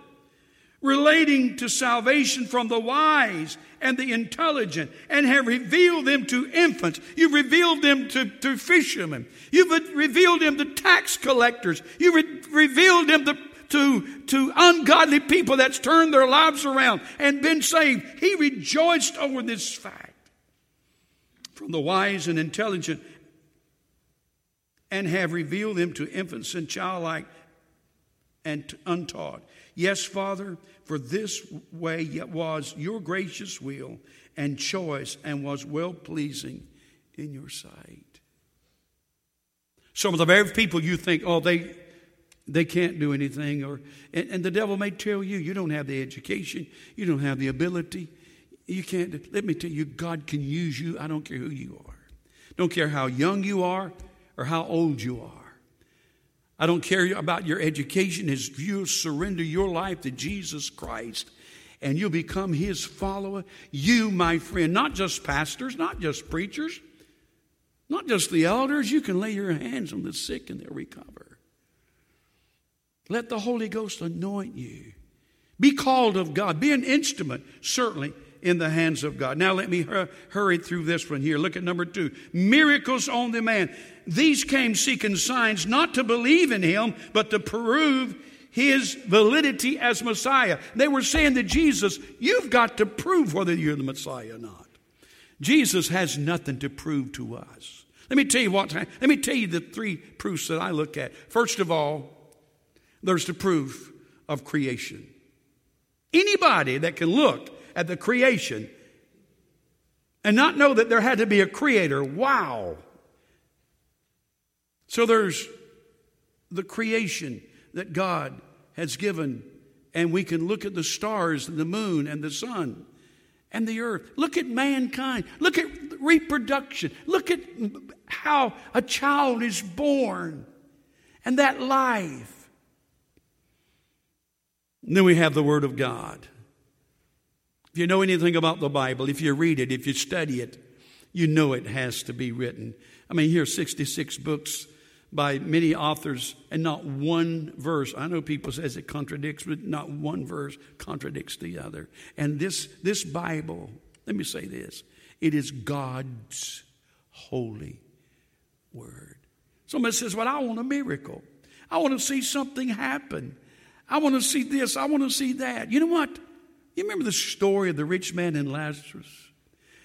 relating 0.81 1.57
to 1.57 1.69
salvation 1.69 2.47
from 2.47 2.67
the 2.67 2.79
wise 2.79 3.59
and 3.79 3.99
the 3.99 4.13
intelligent 4.13 4.89
and 5.11 5.27
have 5.27 5.45
revealed 5.45 6.05
them 6.05 6.25
to 6.25 6.49
infants. 6.51 6.99
You've 7.15 7.33
revealed 7.33 7.83
them 7.83 8.09
to, 8.09 8.25
to 8.25 8.57
fishermen. 8.57 9.27
You've 9.51 9.95
revealed 9.95 10.41
them 10.41 10.57
to 10.57 10.65
tax 10.65 11.17
collectors. 11.17 11.83
You've 11.99 12.15
re- 12.15 12.41
revealed 12.65 13.09
them 13.09 13.25
to, 13.25 13.37
to, 13.69 14.21
to 14.21 14.53
ungodly 14.55 15.19
people 15.19 15.57
that's 15.57 15.77
turned 15.77 16.15
their 16.15 16.27
lives 16.27 16.65
around 16.65 17.01
and 17.19 17.43
been 17.43 17.61
saved. 17.61 18.19
He 18.19 18.33
rejoiced 18.33 19.17
over 19.17 19.43
this 19.43 19.71
fact. 19.71 20.07
From 21.53 21.71
the 21.71 21.79
wise 21.79 22.27
and 22.27 22.39
intelligent 22.39 23.03
and 24.91 25.07
have 25.07 25.31
revealed 25.31 25.77
them 25.77 25.93
to 25.93 26.12
infants 26.12 26.53
and 26.53 26.67
childlike 26.67 27.25
and 28.43 28.77
untaught. 28.86 29.41
Yes, 29.74 30.03
Father, 30.03 30.57
for 30.86 31.00
this 31.00 31.41
way 31.71 32.03
it 32.03 32.29
was 32.29 32.75
your 32.77 33.00
gracious 33.00 33.62
will 33.62 33.98
and 34.36 34.60
choice 34.60 35.17
and 35.24 35.43
was 35.43 35.65
well 35.65 35.93
pleasing 35.93 36.67
in 37.15 37.33
your 37.33 37.50
sight. 37.50 38.19
Some 39.93 40.13
of 40.13 40.17
the 40.17 40.25
very 40.25 40.50
people 40.50 40.81
you 40.81 40.98
think, 40.98 41.24
oh, 41.25 41.39
they 41.39 41.75
they 42.48 42.65
can't 42.65 43.00
do 43.00 43.13
anything, 43.13 43.63
or 43.63 43.79
and, 44.13 44.29
and 44.29 44.43
the 44.43 44.51
devil 44.51 44.75
may 44.75 44.89
tell 44.89 45.24
you 45.24 45.38
you 45.38 45.53
don't 45.53 45.69
have 45.69 45.88
the 45.88 46.01
education, 46.01 46.67
you 46.95 47.05
don't 47.05 47.19
have 47.19 47.39
the 47.39 47.48
ability, 47.48 48.10
you 48.65 48.83
can't. 48.83 49.31
Let 49.31 49.45
me 49.45 49.53
tell 49.53 49.69
you, 49.69 49.86
God 49.86 50.27
can 50.27 50.41
use 50.41 50.79
you. 50.79 50.98
I 51.00 51.07
don't 51.07 51.24
care 51.24 51.38
who 51.38 51.50
you 51.50 51.81
are, 51.88 52.00
don't 52.57 52.71
care 52.71 52.89
how 52.89 53.05
young 53.05 53.43
you 53.43 53.63
are 53.63 53.93
or 54.38 54.45
how 54.45 54.65
old 54.65 55.01
you 55.01 55.21
are. 55.21 55.41
I 56.59 56.67
don't 56.67 56.83
care 56.83 57.13
about 57.13 57.47
your 57.47 57.59
education 57.59 58.29
as 58.29 58.59
you 58.59 58.85
surrender 58.85 59.43
your 59.43 59.67
life 59.67 60.01
to 60.01 60.11
Jesus 60.11 60.69
Christ 60.69 61.31
and 61.81 61.97
you 61.97 62.09
become 62.09 62.53
his 62.53 62.85
follower. 62.85 63.43
You, 63.71 64.11
my 64.11 64.38
friend, 64.38 64.71
not 64.71 64.93
just 64.93 65.23
pastors, 65.23 65.75
not 65.75 66.00
just 66.00 66.29
preachers, 66.29 66.79
not 67.89 68.07
just 68.07 68.29
the 68.29 68.45
elders, 68.45 68.91
you 68.91 69.01
can 69.01 69.19
lay 69.19 69.31
your 69.31 69.51
hands 69.51 69.91
on 69.91 70.03
the 70.03 70.13
sick 70.13 70.50
and 70.50 70.59
they'll 70.59 70.69
recover. 70.69 71.39
Let 73.09 73.29
the 73.29 73.39
Holy 73.39 73.67
Ghost 73.67 74.01
anoint 74.01 74.55
you. 74.55 74.93
Be 75.59 75.73
called 75.73 76.15
of 76.15 76.33
God. 76.33 76.59
Be 76.59 76.71
an 76.71 76.83
instrument, 76.83 77.43
certainly, 77.61 78.13
in 78.41 78.57
the 78.57 78.69
hands 78.69 79.03
of 79.03 79.17
God. 79.17 79.38
Now, 79.38 79.53
let 79.53 79.69
me 79.69 79.86
hurry 80.29 80.57
through 80.57 80.86
this 80.86 81.10
one 81.10 81.21
here. 81.21 81.38
Look 81.38 81.55
at 81.55 81.63
number 81.63 81.86
two 81.86 82.12
miracles 82.33 83.07
on 83.07 83.31
demand. 83.31 83.75
These 84.07 84.43
came 84.43 84.75
seeking 84.75 85.15
signs 85.15 85.65
not 85.65 85.93
to 85.95 86.03
believe 86.03 86.51
in 86.51 86.63
him, 86.63 86.95
but 87.13 87.29
to 87.29 87.39
prove 87.39 88.15
his 88.50 88.95
validity 88.95 89.79
as 89.79 90.03
Messiah. 90.03 90.60
They 90.75 90.88
were 90.88 91.03
saying 91.03 91.36
to 91.36 91.43
Jesus, 91.43 92.00
You've 92.19 92.50
got 92.50 92.77
to 92.77 92.86
prove 92.86 93.33
whether 93.33 93.53
you're 93.53 93.75
the 93.75 93.83
Messiah 93.83 94.36
or 94.36 94.39
not. 94.39 94.67
Jesus 95.39 95.88
has 95.88 96.17
nothing 96.17 96.60
to 96.60 96.69
prove 96.69 97.13
to 97.13 97.36
us. 97.36 97.86
Let 98.10 98.17
me 98.17 98.25
tell 98.25 98.41
you 98.41 98.51
what, 98.51 98.74
let 98.74 99.01
me 99.01 99.17
tell 99.17 99.36
you 99.36 99.48
the 99.48 99.62
three 99.62 99.95
proofs 99.95 100.50
that 100.50 100.60
I 100.60 100.71
look 100.71 100.98
at. 100.98 101.15
First 101.31 101.60
of 101.60 101.71
all, 101.71 102.10
there's 103.01 103.25
the 103.25 103.33
proof 103.33 103.91
of 104.27 104.43
creation. 104.43 105.07
Anybody 106.13 106.77
that 106.79 106.98
can 106.98 107.07
look 107.07 107.50
at 107.75 107.87
the 107.87 107.97
creation 107.97 108.69
and 110.24 110.35
not 110.35 110.57
know 110.57 110.74
that 110.74 110.89
there 110.89 111.01
had 111.01 111.17
to 111.17 111.25
be 111.25 111.41
a 111.41 111.48
creator. 111.48 112.03
Wow. 112.03 112.77
So 114.87 115.05
there's 115.05 115.48
the 116.50 116.63
creation 116.63 117.41
that 117.74 117.93
God 117.93 118.39
has 118.74 118.98
given, 118.98 119.43
and 119.93 120.11
we 120.11 120.24
can 120.24 120.48
look 120.48 120.65
at 120.65 120.75
the 120.75 120.83
stars 120.83 121.48
and 121.48 121.57
the 121.57 121.65
moon 121.65 122.07
and 122.07 122.24
the 122.24 122.31
sun 122.31 122.85
and 123.51 123.67
the 123.67 123.81
earth. 123.81 124.03
Look 124.15 124.37
at 124.37 124.46
mankind. 124.46 125.25
Look 125.39 125.57
at 125.57 125.67
reproduction. 126.00 126.91
Look 127.05 127.31
at 127.31 127.39
how 128.05 128.53
a 128.74 128.81
child 128.81 129.43
is 129.43 129.61
born 129.61 130.46
and 131.25 131.39
that 131.39 131.61
life. 131.61 132.50
And 134.85 134.98
then 134.98 135.03
we 135.03 135.15
have 135.15 135.33
the 135.33 135.43
Word 135.43 135.63
of 135.63 135.75
God. 135.75 136.27
If 137.74 137.79
you 137.79 137.88
know 137.88 138.01
anything 138.01 138.36
about 138.36 138.60
the 138.60 138.70
Bible, 138.70 139.10
if 139.10 139.22
you 139.22 139.34
read 139.34 139.60
it, 139.60 139.72
if 139.72 139.88
you 139.88 139.94
study 139.94 140.42
it, 140.42 140.57
you 141.14 141.27
know 141.27 141.53
it 141.53 141.68
has 141.68 142.03
to 142.03 142.14
be 142.14 142.31
written. 142.31 142.74
I 143.10 143.14
mean, 143.14 143.29
here 143.29 143.44
are 143.44 143.46
66 143.46 144.18
books 144.18 144.68
by 145.14 145.40
many 145.40 145.75
authors, 145.75 146.36
and 146.50 146.64
not 146.64 146.86
one 146.86 147.53
verse. 147.57 147.94
I 147.98 148.07
know 148.07 148.22
people 148.22 148.51
says 148.51 148.77
it 148.77 148.88
contradicts, 148.88 149.44
but 149.44 149.64
not 149.64 149.90
one 149.90 150.25
verse 150.25 150.57
contradicts 150.77 151.38
the 151.38 151.60
other. 151.60 151.90
And 152.18 152.40
this 152.40 152.70
this 152.81 153.03
Bible, 153.03 153.70
let 154.05 154.16
me 154.16 154.24
say 154.24 154.46
this: 154.46 154.84
it 155.20 155.34
is 155.34 155.51
God's 155.51 156.64
holy 157.10 157.81
word. 158.74 159.18
Somebody 159.68 159.94
says, 159.94 160.16
"Well, 160.16 160.27
I 160.27 160.40
want 160.40 160.60
a 160.60 160.64
miracle. 160.64 161.22
I 161.70 161.77
want 161.79 161.94
to 161.94 162.00
see 162.00 162.22
something 162.22 162.70
happen. 162.70 163.36
I 163.90 163.98
want 163.98 164.16
to 164.16 164.22
see 164.22 164.44
this. 164.44 164.77
I 164.77 164.86
want 164.86 165.03
to 165.03 165.10
see 165.10 165.34
that." 165.34 165.74
You 165.74 165.81
know 165.81 165.88
what? 165.88 166.20
You 166.75 166.84
remember 166.84 167.05
the 167.05 167.12
story 167.12 167.70
of 167.70 167.75
the 167.75 167.86
rich 167.86 168.14
man 168.14 168.36
and 168.36 168.51
Lazarus? 168.51 169.07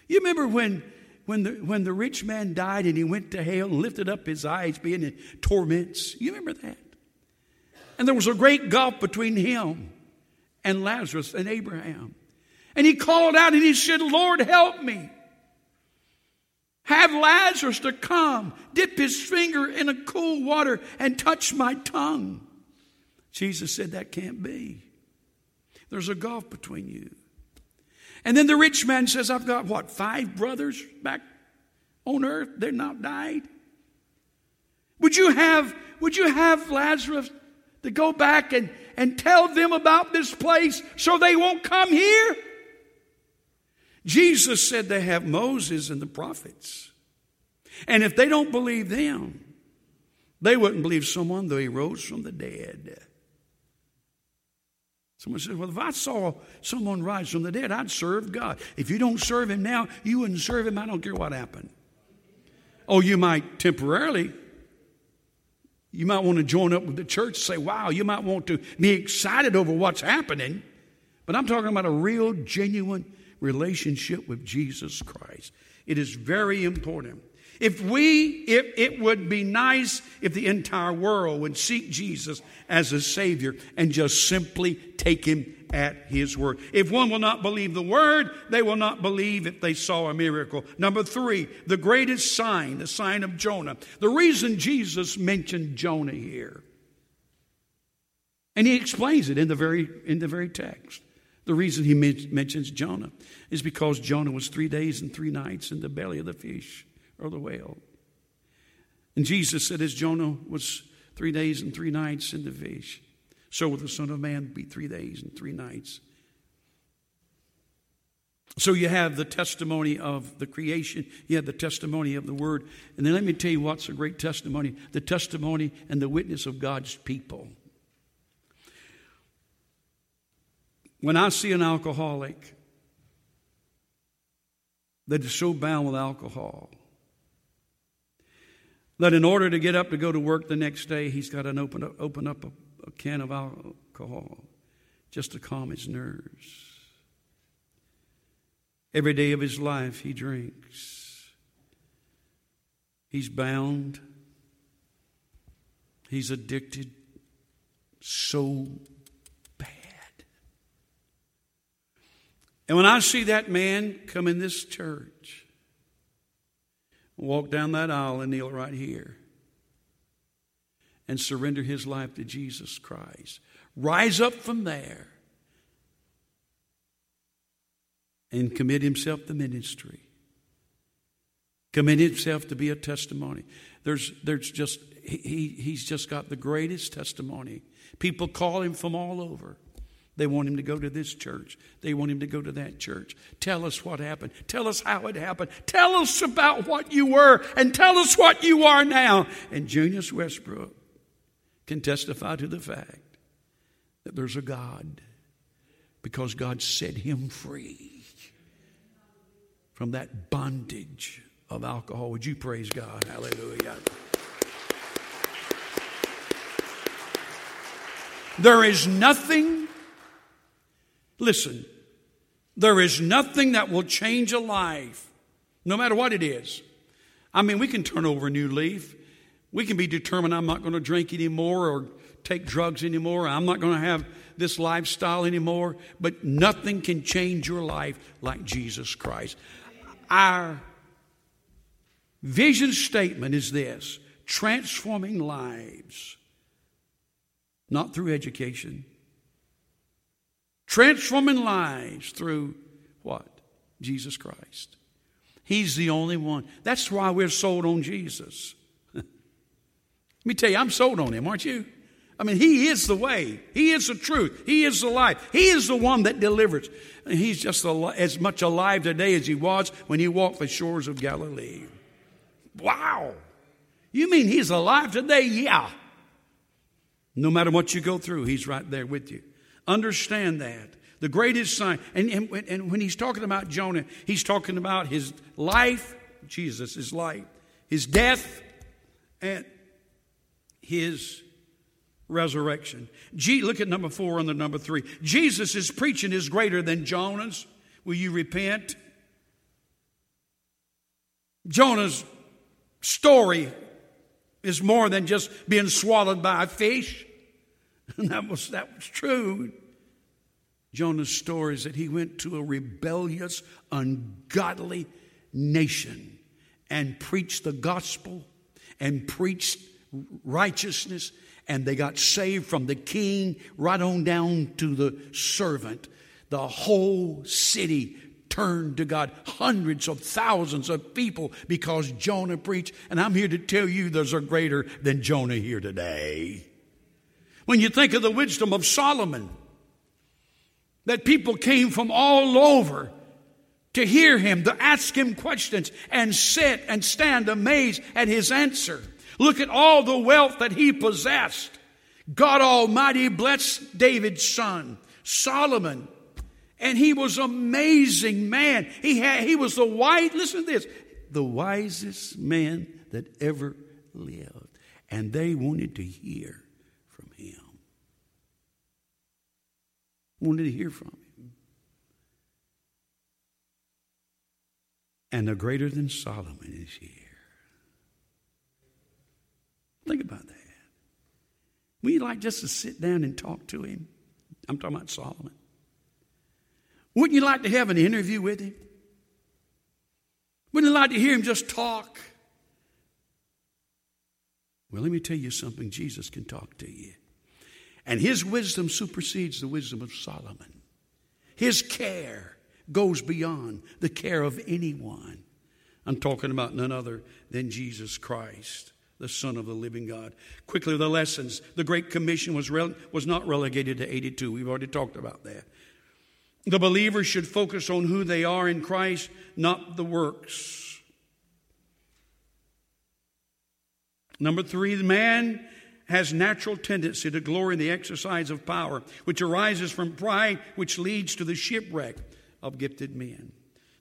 You 0.08 0.18
remember 0.18 0.46
when, 0.46 0.82
when, 1.24 1.42
the, 1.42 1.50
when 1.52 1.84
the 1.84 1.92
rich 1.92 2.24
man 2.24 2.54
died 2.54 2.86
and 2.86 2.96
he 2.96 3.04
went 3.04 3.32
to 3.32 3.42
hell 3.42 3.66
and 3.66 3.80
lifted 3.80 4.08
up 4.08 4.26
his 4.26 4.44
eyes, 4.44 4.78
being 4.78 5.02
in 5.02 5.16
torments? 5.40 6.20
You 6.20 6.34
remember 6.34 6.60
that? 6.62 6.78
And 7.98 8.06
there 8.06 8.14
was 8.14 8.26
a 8.26 8.34
great 8.34 8.70
gulf 8.70 9.00
between 9.00 9.36
him 9.36 9.92
and 10.64 10.84
Lazarus 10.84 11.34
and 11.34 11.48
Abraham. 11.48 12.14
And 12.74 12.86
he 12.86 12.94
called 12.94 13.34
out 13.34 13.54
and 13.54 13.62
he 13.62 13.74
said, 13.74 14.00
Lord, 14.00 14.40
help 14.40 14.82
me. 14.82 15.10
Have 16.82 17.12
Lazarus 17.12 17.80
to 17.80 17.92
come, 17.92 18.52
dip 18.72 18.96
his 18.96 19.20
finger 19.20 19.68
in 19.68 19.88
a 19.88 20.04
cool 20.04 20.44
water 20.44 20.80
and 21.00 21.18
touch 21.18 21.52
my 21.52 21.74
tongue. 21.74 22.46
Jesus 23.32 23.74
said, 23.74 23.92
That 23.92 24.12
can't 24.12 24.40
be. 24.40 24.85
There's 25.90 26.08
a 26.08 26.14
gulf 26.14 26.50
between 26.50 26.88
you. 26.88 27.14
And 28.24 28.36
then 28.36 28.46
the 28.46 28.56
rich 28.56 28.86
man 28.86 29.06
says, 29.06 29.30
I've 29.30 29.46
got 29.46 29.66
what, 29.66 29.90
five 29.90 30.34
brothers 30.34 30.82
back 31.02 31.20
on 32.04 32.24
earth? 32.24 32.48
They're 32.58 32.72
not 32.72 33.00
died. 33.00 33.42
Would 34.98 35.16
you 35.16 35.30
have, 35.30 35.74
would 36.00 36.16
you 36.16 36.32
have 36.32 36.70
Lazarus 36.70 37.30
to 37.82 37.90
go 37.90 38.12
back 38.12 38.52
and, 38.52 38.70
and 38.96 39.18
tell 39.18 39.48
them 39.48 39.72
about 39.72 40.12
this 40.12 40.34
place 40.34 40.82
so 40.96 41.18
they 41.18 41.36
won't 41.36 41.62
come 41.62 41.90
here? 41.90 42.36
Jesus 44.04 44.68
said 44.68 44.88
they 44.88 45.02
have 45.02 45.26
Moses 45.26 45.90
and 45.90 46.00
the 46.00 46.06
prophets. 46.06 46.92
And 47.86 48.02
if 48.02 48.16
they 48.16 48.28
don't 48.28 48.50
believe 48.50 48.88
them, 48.88 49.54
they 50.40 50.56
wouldn't 50.56 50.82
believe 50.82 51.06
someone 51.06 51.48
though 51.48 51.58
he 51.58 51.68
rose 51.68 52.02
from 52.02 52.22
the 52.22 52.32
dead. 52.32 53.06
Someone 55.18 55.40
says, 55.40 55.54
Well, 55.56 55.70
if 55.70 55.78
I 55.78 55.90
saw 55.90 56.34
someone 56.60 57.02
rise 57.02 57.30
from 57.30 57.42
the 57.42 57.52
dead, 57.52 57.72
I'd 57.72 57.90
serve 57.90 58.32
God. 58.32 58.58
If 58.76 58.90
you 58.90 58.98
don't 58.98 59.18
serve 59.18 59.50
him 59.50 59.62
now, 59.62 59.88
you 60.04 60.20
wouldn't 60.20 60.40
serve 60.40 60.66
him. 60.66 60.78
I 60.78 60.86
don't 60.86 61.00
care 61.00 61.14
what 61.14 61.32
happened. 61.32 61.70
Oh, 62.88 63.00
you 63.00 63.16
might 63.16 63.58
temporarily. 63.58 64.32
You 65.90 66.04
might 66.04 66.22
want 66.22 66.36
to 66.36 66.44
join 66.44 66.74
up 66.74 66.82
with 66.82 66.96
the 66.96 67.04
church, 67.04 67.38
say, 67.38 67.56
Wow, 67.56 67.90
you 67.90 68.04
might 68.04 68.22
want 68.22 68.46
to 68.48 68.58
be 68.78 68.90
excited 68.90 69.56
over 69.56 69.72
what's 69.72 70.02
happening. 70.02 70.62
But 71.24 71.34
I'm 71.34 71.46
talking 71.46 71.68
about 71.68 71.86
a 71.86 71.90
real, 71.90 72.32
genuine 72.32 73.10
relationship 73.40 74.28
with 74.28 74.44
Jesus 74.44 75.02
Christ. 75.02 75.52
It 75.86 75.98
is 75.98 76.14
very 76.14 76.64
important. 76.64 77.22
If 77.60 77.80
we, 77.80 78.26
if 78.28 78.66
it 78.76 79.00
would 79.00 79.28
be 79.28 79.44
nice 79.44 80.02
if 80.20 80.34
the 80.34 80.46
entire 80.46 80.92
world 80.92 81.40
would 81.40 81.56
seek 81.56 81.90
Jesus 81.90 82.42
as 82.68 82.92
a 82.92 83.00
Savior 83.00 83.54
and 83.76 83.92
just 83.92 84.28
simply 84.28 84.74
take 84.74 85.24
Him 85.24 85.54
at 85.72 85.96
His 86.08 86.36
word. 86.36 86.58
If 86.72 86.90
one 86.90 87.10
will 87.10 87.18
not 87.18 87.42
believe 87.42 87.74
the 87.74 87.82
word, 87.82 88.30
they 88.50 88.62
will 88.62 88.76
not 88.76 89.02
believe 89.02 89.46
if 89.46 89.60
they 89.60 89.74
saw 89.74 90.08
a 90.08 90.14
miracle. 90.14 90.64
Number 90.78 91.02
three, 91.02 91.48
the 91.66 91.76
greatest 91.76 92.36
sign, 92.36 92.78
the 92.78 92.86
sign 92.86 93.22
of 93.22 93.36
Jonah. 93.36 93.76
The 94.00 94.08
reason 94.08 94.58
Jesus 94.58 95.18
mentioned 95.18 95.76
Jonah 95.76 96.12
here, 96.12 96.62
and 98.54 98.66
he 98.66 98.76
explains 98.76 99.28
it 99.28 99.38
in 99.38 99.48
the 99.48 99.54
very, 99.54 99.88
in 100.06 100.18
the 100.18 100.28
very 100.28 100.48
text. 100.48 101.02
The 101.44 101.54
reason 101.54 101.84
he 101.84 101.94
mentions 101.94 102.70
Jonah 102.72 103.12
is 103.50 103.62
because 103.62 104.00
Jonah 104.00 104.32
was 104.32 104.48
three 104.48 104.68
days 104.68 105.00
and 105.00 105.14
three 105.14 105.30
nights 105.30 105.70
in 105.70 105.80
the 105.80 105.88
belly 105.88 106.18
of 106.18 106.26
the 106.26 106.32
fish 106.32 106.85
or 107.18 107.30
the 107.30 107.38
whale. 107.38 107.76
And 109.16 109.24
Jesus 109.24 109.66
said, 109.66 109.80
as 109.80 109.94
Jonah 109.94 110.36
was 110.48 110.82
three 111.14 111.32
days 111.32 111.62
and 111.62 111.74
three 111.74 111.90
nights 111.90 112.32
in 112.32 112.44
the 112.44 112.50
fish, 112.50 113.02
so 113.50 113.68
will 113.68 113.78
the 113.78 113.88
Son 113.88 114.10
of 114.10 114.20
Man 114.20 114.52
be 114.52 114.64
three 114.64 114.88
days 114.88 115.22
and 115.22 115.34
three 115.34 115.52
nights. 115.52 116.00
So 118.58 118.72
you 118.72 118.88
have 118.88 119.16
the 119.16 119.24
testimony 119.24 119.98
of 119.98 120.38
the 120.38 120.46
creation, 120.46 121.06
you 121.26 121.36
have 121.36 121.46
the 121.46 121.52
testimony 121.52 122.14
of 122.14 122.26
the 122.26 122.34
Word. 122.34 122.66
And 122.96 123.04
then 123.04 123.12
let 123.12 123.24
me 123.24 123.32
tell 123.32 123.50
you 123.50 123.60
what's 123.60 123.88
a 123.88 123.92
great 123.92 124.18
testimony 124.18 124.76
the 124.92 125.00
testimony 125.00 125.72
and 125.88 126.00
the 126.00 126.08
witness 126.08 126.46
of 126.46 126.58
God's 126.58 126.96
people. 126.96 127.48
When 131.00 131.16
I 131.16 131.28
see 131.28 131.52
an 131.52 131.62
alcoholic 131.62 132.54
that 135.08 135.24
is 135.24 135.34
so 135.34 135.52
bound 135.52 135.86
with 135.86 135.96
alcohol 135.96 136.70
that 138.98 139.12
in 139.12 139.24
order 139.24 139.50
to 139.50 139.58
get 139.58 139.74
up 139.74 139.90
to 139.90 139.96
go 139.96 140.10
to 140.10 140.20
work 140.20 140.48
the 140.48 140.56
next 140.56 140.86
day, 140.86 141.10
he's 141.10 141.28
got 141.28 141.42
to 141.42 141.58
open 141.58 141.82
up, 141.82 141.92
open 141.98 142.26
up 142.26 142.44
a, 142.44 142.50
a 142.86 142.90
can 142.92 143.20
of 143.20 143.30
alcohol 143.30 144.44
just 145.10 145.32
to 145.32 145.38
calm 145.38 145.70
his 145.70 145.88
nerves. 145.88 146.72
Every 148.94 149.12
day 149.12 149.32
of 149.32 149.40
his 149.40 149.60
life, 149.60 150.00
he 150.00 150.12
drinks. 150.12 151.30
He's 153.08 153.28
bound. 153.28 154.00
He's 156.08 156.30
addicted 156.30 156.92
so 158.00 158.66
bad. 159.58 159.68
And 162.68 162.76
when 162.76 162.86
I 162.86 163.00
see 163.00 163.24
that 163.24 163.50
man 163.50 164.00
come 164.06 164.26
in 164.26 164.38
this 164.38 164.64
church, 164.64 165.45
walk 167.16 167.50
down 167.50 167.72
that 167.72 167.90
aisle 167.90 168.20
and 168.20 168.30
kneel 168.30 168.50
right 168.50 168.74
here 168.74 169.16
and 171.08 171.20
surrender 171.20 171.62
his 171.62 171.86
life 171.86 172.14
to 172.14 172.24
Jesus 172.24 172.78
Christ, 172.78 173.40
rise 173.76 174.20
up 174.20 174.34
from 174.34 174.64
there 174.64 175.08
and 178.32 178.54
commit 178.54 178.82
himself 178.82 179.26
to 179.26 179.34
ministry. 179.34 180.00
Commit 181.72 181.98
himself 181.98 182.48
to 182.48 182.56
be 182.56 182.70
a 182.70 182.76
testimony. 182.76 183.44
There's, 183.84 184.12
there's 184.24 184.50
just, 184.50 184.80
he, 185.02 185.48
he's 185.58 185.84
just 185.84 186.10
got 186.10 186.28
the 186.28 186.36
greatest 186.36 186.92
testimony. 186.92 187.62
People 187.98 188.28
call 188.28 188.62
him 188.62 188.74
from 188.74 188.94
all 188.94 189.20
over. 189.20 189.58
They 190.16 190.26
want 190.26 190.48
him 190.48 190.56
to 190.56 190.62
go 190.62 190.78
to 190.78 190.88
this 190.88 191.12
church. 191.14 191.58
They 191.82 191.92
want 191.92 192.10
him 192.10 192.20
to 192.20 192.26
go 192.26 192.40
to 192.40 192.52
that 192.52 192.78
church. 192.78 193.16
Tell 193.38 193.64
us 193.64 193.84
what 193.84 194.00
happened. 194.00 194.32
Tell 194.48 194.66
us 194.66 194.80
how 194.80 195.06
it 195.08 195.16
happened. 195.16 195.50
Tell 195.66 195.96
us 195.96 196.22
about 196.22 196.66
what 196.66 196.92
you 196.92 197.06
were 197.06 197.44
and 197.56 197.74
tell 197.74 197.98
us 197.98 198.16
what 198.16 198.42
you 198.42 198.64
are 198.64 198.84
now. 198.84 199.26
And 199.50 199.68
Junius 199.68 200.12
Westbrook 200.12 200.74
can 201.66 201.80
testify 201.80 202.36
to 202.36 202.46
the 202.46 202.60
fact 202.60 203.18
that 204.04 204.16
there's 204.16 204.36
a 204.36 204.42
God 204.42 205.00
because 206.00 206.34
God 206.34 206.62
set 206.62 206.96
him 206.96 207.28
free 207.28 208.04
from 209.74 209.90
that 209.90 210.30
bondage 210.30 211.22
of 211.50 211.64
alcohol. 211.64 212.10
Would 212.12 212.24
you 212.24 212.34
praise 212.34 212.70
God? 212.70 213.04
Hallelujah. 213.04 213.76
There 218.38 218.64
is 218.64 218.86
nothing, 218.86 219.66
listen, 221.18 221.64
there 222.56 222.80
is 222.80 223.00
nothing 223.00 223.52
that 223.52 223.68
will 223.70 223.82
change 223.82 224.32
a 224.32 224.38
life, 224.38 225.06
no 225.64 225.76
matter 225.76 225.94
what 225.94 226.12
it 226.12 226.22
is. 226.22 226.62
I 227.34 227.42
mean, 227.42 227.58
we 227.58 227.68
can 227.68 227.82
turn 227.82 228.06
over 228.06 228.28
a 228.28 228.30
new 228.30 228.48
leaf. 228.48 228.94
We 229.52 229.66
can 229.66 229.76
be 229.76 229.86
determined 229.86 230.34
I'm 230.34 230.46
not 230.46 230.62
going 230.62 230.72
to 230.72 230.80
drink 230.80 231.12
anymore 231.12 231.68
or 231.68 231.86
take 232.24 232.46
drugs 232.46 232.82
anymore. 232.82 233.28
I'm 233.28 233.44
not 233.44 233.60
going 233.60 233.74
to 233.74 233.86
have 233.86 234.06
this 234.38 234.58
lifestyle 234.58 235.24
anymore. 235.24 235.76
But 236.00 236.24
nothing 236.24 236.80
can 236.80 237.02
change 237.02 237.46
your 237.46 237.62
life 237.62 237.98
like 238.22 238.44
Jesus 238.44 238.94
Christ. 238.94 239.36
Our 240.10 240.60
vision 242.22 242.72
statement 242.72 243.34
is 243.34 243.52
this 243.52 243.98
transforming 244.24 245.18
lives, 245.18 246.16
not 247.70 247.94
through 247.94 248.12
education, 248.12 248.84
transforming 250.66 251.44
lives 251.44 252.10
through 252.10 252.54
what? 253.02 253.26
Jesus 253.80 254.16
Christ. 254.16 254.76
He's 255.44 255.76
the 255.76 255.90
only 255.90 256.16
one. 256.16 256.46
That's 256.64 256.90
why 256.90 257.10
we're 257.10 257.28
sold 257.28 257.64
on 257.64 257.82
Jesus. 257.82 258.54
Let 258.94 259.04
me 260.24 260.34
tell 260.34 260.50
you, 260.50 260.56
I'm 260.56 260.70
sold 260.70 260.98
on 260.98 261.12
him, 261.12 261.28
aren't 261.28 261.44
you? 261.44 261.64
I 262.18 262.24
mean, 262.24 262.36
He 262.36 262.68
is 262.68 262.86
the 262.86 262.96
way. 262.96 263.40
He 263.52 263.72
is 263.72 263.88
the 263.88 263.94
truth. 263.94 264.42
He 264.46 264.64
is 264.64 264.80
the 264.80 264.88
life. 264.88 265.28
He 265.32 265.48
is 265.48 265.68
the 265.68 265.76
one 265.76 266.04
that 266.04 266.20
delivers. 266.20 266.68
And 267.04 267.14
He's 267.14 267.40
just 267.40 267.64
as 267.64 268.18
much 268.18 268.42
alive 268.42 268.82
today 268.82 269.14
as 269.14 269.26
He 269.26 269.34
was 269.34 269.68
when 269.86 270.00
He 270.00 270.08
walked 270.08 270.38
the 270.38 270.48
shores 270.48 270.88
of 270.88 271.00
Galilee. 271.00 271.64
Wow. 272.58 273.14
You 273.92 274.10
mean 274.10 274.28
He's 274.28 274.50
alive 274.50 274.92
today? 274.92 275.22
Yeah. 275.22 275.70
No 277.14 277.30
matter 277.30 277.50
what 277.50 277.74
you 277.74 277.80
go 277.80 277.98
through, 277.98 278.24
He's 278.24 278.46
right 278.46 278.68
there 278.68 278.86
with 278.86 279.10
you. 279.10 279.22
Understand 279.66 280.40
that. 280.40 280.70
The 281.00 281.08
greatest 281.08 281.56
sign. 281.56 281.78
And, 281.94 282.10
and, 282.10 282.44
and 282.48 282.70
when 282.70 282.80
He's 282.80 282.96
talking 282.96 283.24
about 283.24 283.48
Jonah, 283.48 283.84
He's 284.06 284.22
talking 284.22 284.56
about 284.56 284.88
His 284.88 285.12
life, 285.36 285.94
Jesus, 286.26 286.74
His 286.74 286.92
life, 286.92 287.24
His 287.68 287.86
death, 287.86 288.42
and 289.20 289.44
His 290.62 291.22
resurrection. 292.08 292.88
G, 293.14 293.42
look 293.42 293.60
at 293.60 293.68
number 293.68 293.88
four 293.88 294.18
on 294.18 294.26
the 294.26 294.34
number 294.34 294.58
three. 294.58 294.82
Jesus' 295.02 295.70
preaching 295.70 296.12
is 296.12 296.28
greater 296.28 296.62
than 296.62 296.84
Jonah's. 296.84 297.46
Will 297.84 297.94
you 297.94 298.10
repent? 298.10 298.76
Jonah's 301.48 302.04
story 302.80 303.52
is 304.42 304.62
more 304.62 304.88
than 304.88 305.06
just 305.06 305.30
being 305.48 305.68
swallowed 305.68 306.22
by 306.22 306.44
a 306.44 306.46
fish. 306.46 307.05
And 307.98 308.10
that 308.10 308.28
was, 308.28 308.48
that 308.48 308.74
was 308.74 308.84
true. 308.84 309.52
Jonah's 310.74 311.08
story 311.08 311.54
is 311.54 311.64
that 311.64 311.76
he 311.76 311.88
went 311.88 312.18
to 312.18 312.36
a 312.36 312.42
rebellious, 312.42 313.42
ungodly 313.70 314.86
nation 315.32 316.18
and 316.68 316.98
preached 316.98 317.44
the 317.44 317.52
gospel 317.52 318.24
and 318.80 319.06
preached 319.06 319.58
righteousness 320.24 321.12
and 321.48 321.64
they 321.64 321.76
got 321.76 321.96
saved 321.96 322.46
from 322.46 322.66
the 322.66 322.74
king 322.74 323.36
right 323.56 323.80
on 323.80 324.04
down 324.04 324.52
to 324.56 324.74
the 324.74 324.98
servant. 325.12 325.88
The 326.28 326.46
whole 326.46 327.24
city 327.24 327.96
turned 328.28 328.78
to 328.78 328.84
God. 328.84 329.12
Hundreds 329.24 329.86
of 329.88 330.00
thousands 330.00 330.68
of 330.68 330.94
people 330.94 331.32
because 331.46 331.92
Jonah 331.92 332.36
preached. 332.36 332.74
And 332.90 333.00
I'm 333.00 333.14
here 333.14 333.28
to 333.28 333.38
tell 333.38 333.68
you 333.68 333.90
there's 333.90 334.12
a 334.12 334.20
greater 334.20 334.66
than 334.82 335.02
Jonah 335.02 335.36
here 335.36 335.60
today. 335.60 336.46
When 337.46 337.60
you 337.60 337.68
think 337.68 337.94
of 337.94 338.02
the 338.02 338.10
wisdom 338.10 338.52
of 338.52 338.66
Solomon, 338.66 339.30
that 340.84 341.04
people 341.04 341.34
came 341.36 341.70
from 341.70 341.90
all 341.90 342.38
over 342.38 342.90
to 343.74 343.84
hear 343.84 344.18
him, 344.18 344.44
to 344.44 344.62
ask 344.62 344.96
him 344.96 345.14
questions, 345.14 345.70
and 345.90 346.14
sit 346.14 346.62
and 346.68 346.84
stand 346.84 347.28
amazed 347.28 347.82
at 347.94 348.08
his 348.08 348.32
answer. 348.32 348.82
Look 349.18 349.40
at 349.40 349.48
all 349.48 349.82
the 349.82 349.98
wealth 349.98 350.38
that 350.38 350.52
he 350.52 350.72
possessed. 350.72 351.50
God 352.12 352.40
Almighty 352.40 353.08
blessed 353.08 353.76
David's 353.76 354.26
son, 354.26 354.78
Solomon. 355.02 355.88
And 356.58 356.78
he 356.78 356.94
was 356.94 357.18
an 357.18 357.24
amazing 357.24 358.30
man. 358.30 358.70
He 358.80 358.98
had, 358.98 359.24
he 359.24 359.36
was 359.36 359.56
the 359.56 359.66
wise, 359.66 360.14
listen 360.14 360.46
to 360.46 360.52
this, 360.52 360.66
the 361.10 361.24
wisest 361.24 362.18
man 362.18 362.66
that 362.92 363.20
ever 363.20 363.56
lived. 363.92 364.48
And 364.90 365.12
they 365.12 365.34
wanted 365.34 365.76
to 365.76 365.82
hear 365.82 366.42
from 366.88 367.10
him. 367.16 367.40
Wanted 370.20 370.44
to 370.44 370.50
hear 370.50 370.70
from 370.70 370.88
him. 370.88 371.32
And 375.12 375.28
the 375.28 375.34
greater 375.34 375.68
than 375.68 375.88
Solomon 375.88 376.62
is 376.62 376.74
here. 376.74 376.90
Think 379.86 380.02
about 380.02 380.26
that. 380.26 380.36
You 381.82 382.00
like 382.00 382.18
just 382.18 382.40
to 382.40 382.48
sit 382.48 382.80
down 382.80 383.04
and 383.04 383.16
talk 383.16 383.46
to 383.48 383.62
him? 383.62 383.88
I'm 384.48 384.58
talking 384.58 384.76
about 384.76 384.90
Solomon. 384.90 385.30
Wouldn't 386.94 387.14
you 387.14 387.24
like 387.24 387.42
to 387.42 387.50
have 387.50 387.70
an 387.70 387.78
interview 387.78 388.20
with 388.20 388.40
him? 388.40 388.54
Wouldn't 390.52 390.70
you 390.70 390.74
like 390.74 390.90
to 390.90 390.98
hear 390.98 391.14
him 391.14 391.22
just 391.22 391.48
talk? 391.48 391.98
Well, 394.70 394.82
let 394.82 394.90
me 394.90 395.00
tell 395.00 395.16
you 395.16 395.30
something 395.30 395.70
Jesus 395.70 396.10
can 396.10 396.24
talk 396.24 396.58
to 396.58 396.70
you. 396.70 396.94
And 397.86 398.00
his 398.00 398.24
wisdom 398.24 398.68
supersedes 398.68 399.40
the 399.40 399.48
wisdom 399.48 399.80
of 399.80 399.92
Solomon. 399.92 400.62
His 401.36 401.62
care 401.62 402.36
goes 402.72 403.00
beyond 403.00 403.62
the 403.80 403.88
care 403.88 404.22
of 404.22 404.40
anyone. 404.46 405.22
I'm 405.86 406.00
talking 406.00 406.32
about 406.32 406.54
none 406.54 406.72
other 406.72 407.04
than 407.30 407.50
Jesus 407.50 407.96
Christ 407.96 408.72
the 408.98 409.08
Son 409.08 409.36
of 409.36 409.46
the 409.46 409.52
living 409.52 409.86
God. 409.86 410.14
Quickly, 410.46 410.76
the 410.76 410.88
lessons. 410.88 411.42
The 411.54 411.64
Great 411.64 411.90
Commission 411.90 412.34
was, 412.34 412.50
rele- 412.50 412.74
was 412.92 413.06
not 413.06 413.26
relegated 413.26 413.78
to 413.78 413.94
82. 413.94 414.32
We've 414.32 414.48
already 414.48 414.66
talked 414.66 414.96
about 414.96 415.24
that. 415.24 415.44
The 416.46 416.58
believer 416.58 417.04
should 417.04 417.26
focus 417.26 417.68
on 417.68 417.84
who 417.84 418.04
they 418.04 418.24
are 418.24 418.48
in 418.48 418.62
Christ, 418.62 419.10
not 419.36 419.76
the 419.76 419.84
works. 419.84 420.80
Number 424.18 424.42
three, 424.42 424.74
the 424.76 424.84
man 424.84 425.46
has 425.88 426.12
natural 426.12 426.56
tendency 426.56 427.10
to 427.10 427.20
glory 427.20 427.54
in 427.54 427.58
the 427.58 427.70
exercise 427.70 428.30
of 428.30 428.46
power, 428.46 428.82
which 429.04 429.22
arises 429.22 429.70
from 429.70 429.92
pride, 429.92 430.38
which 430.56 430.78
leads 430.78 431.14
to 431.16 431.24
the 431.24 431.34
shipwreck 431.34 431.96
of 432.42 432.58
gifted 432.58 432.94
men. 432.94 433.32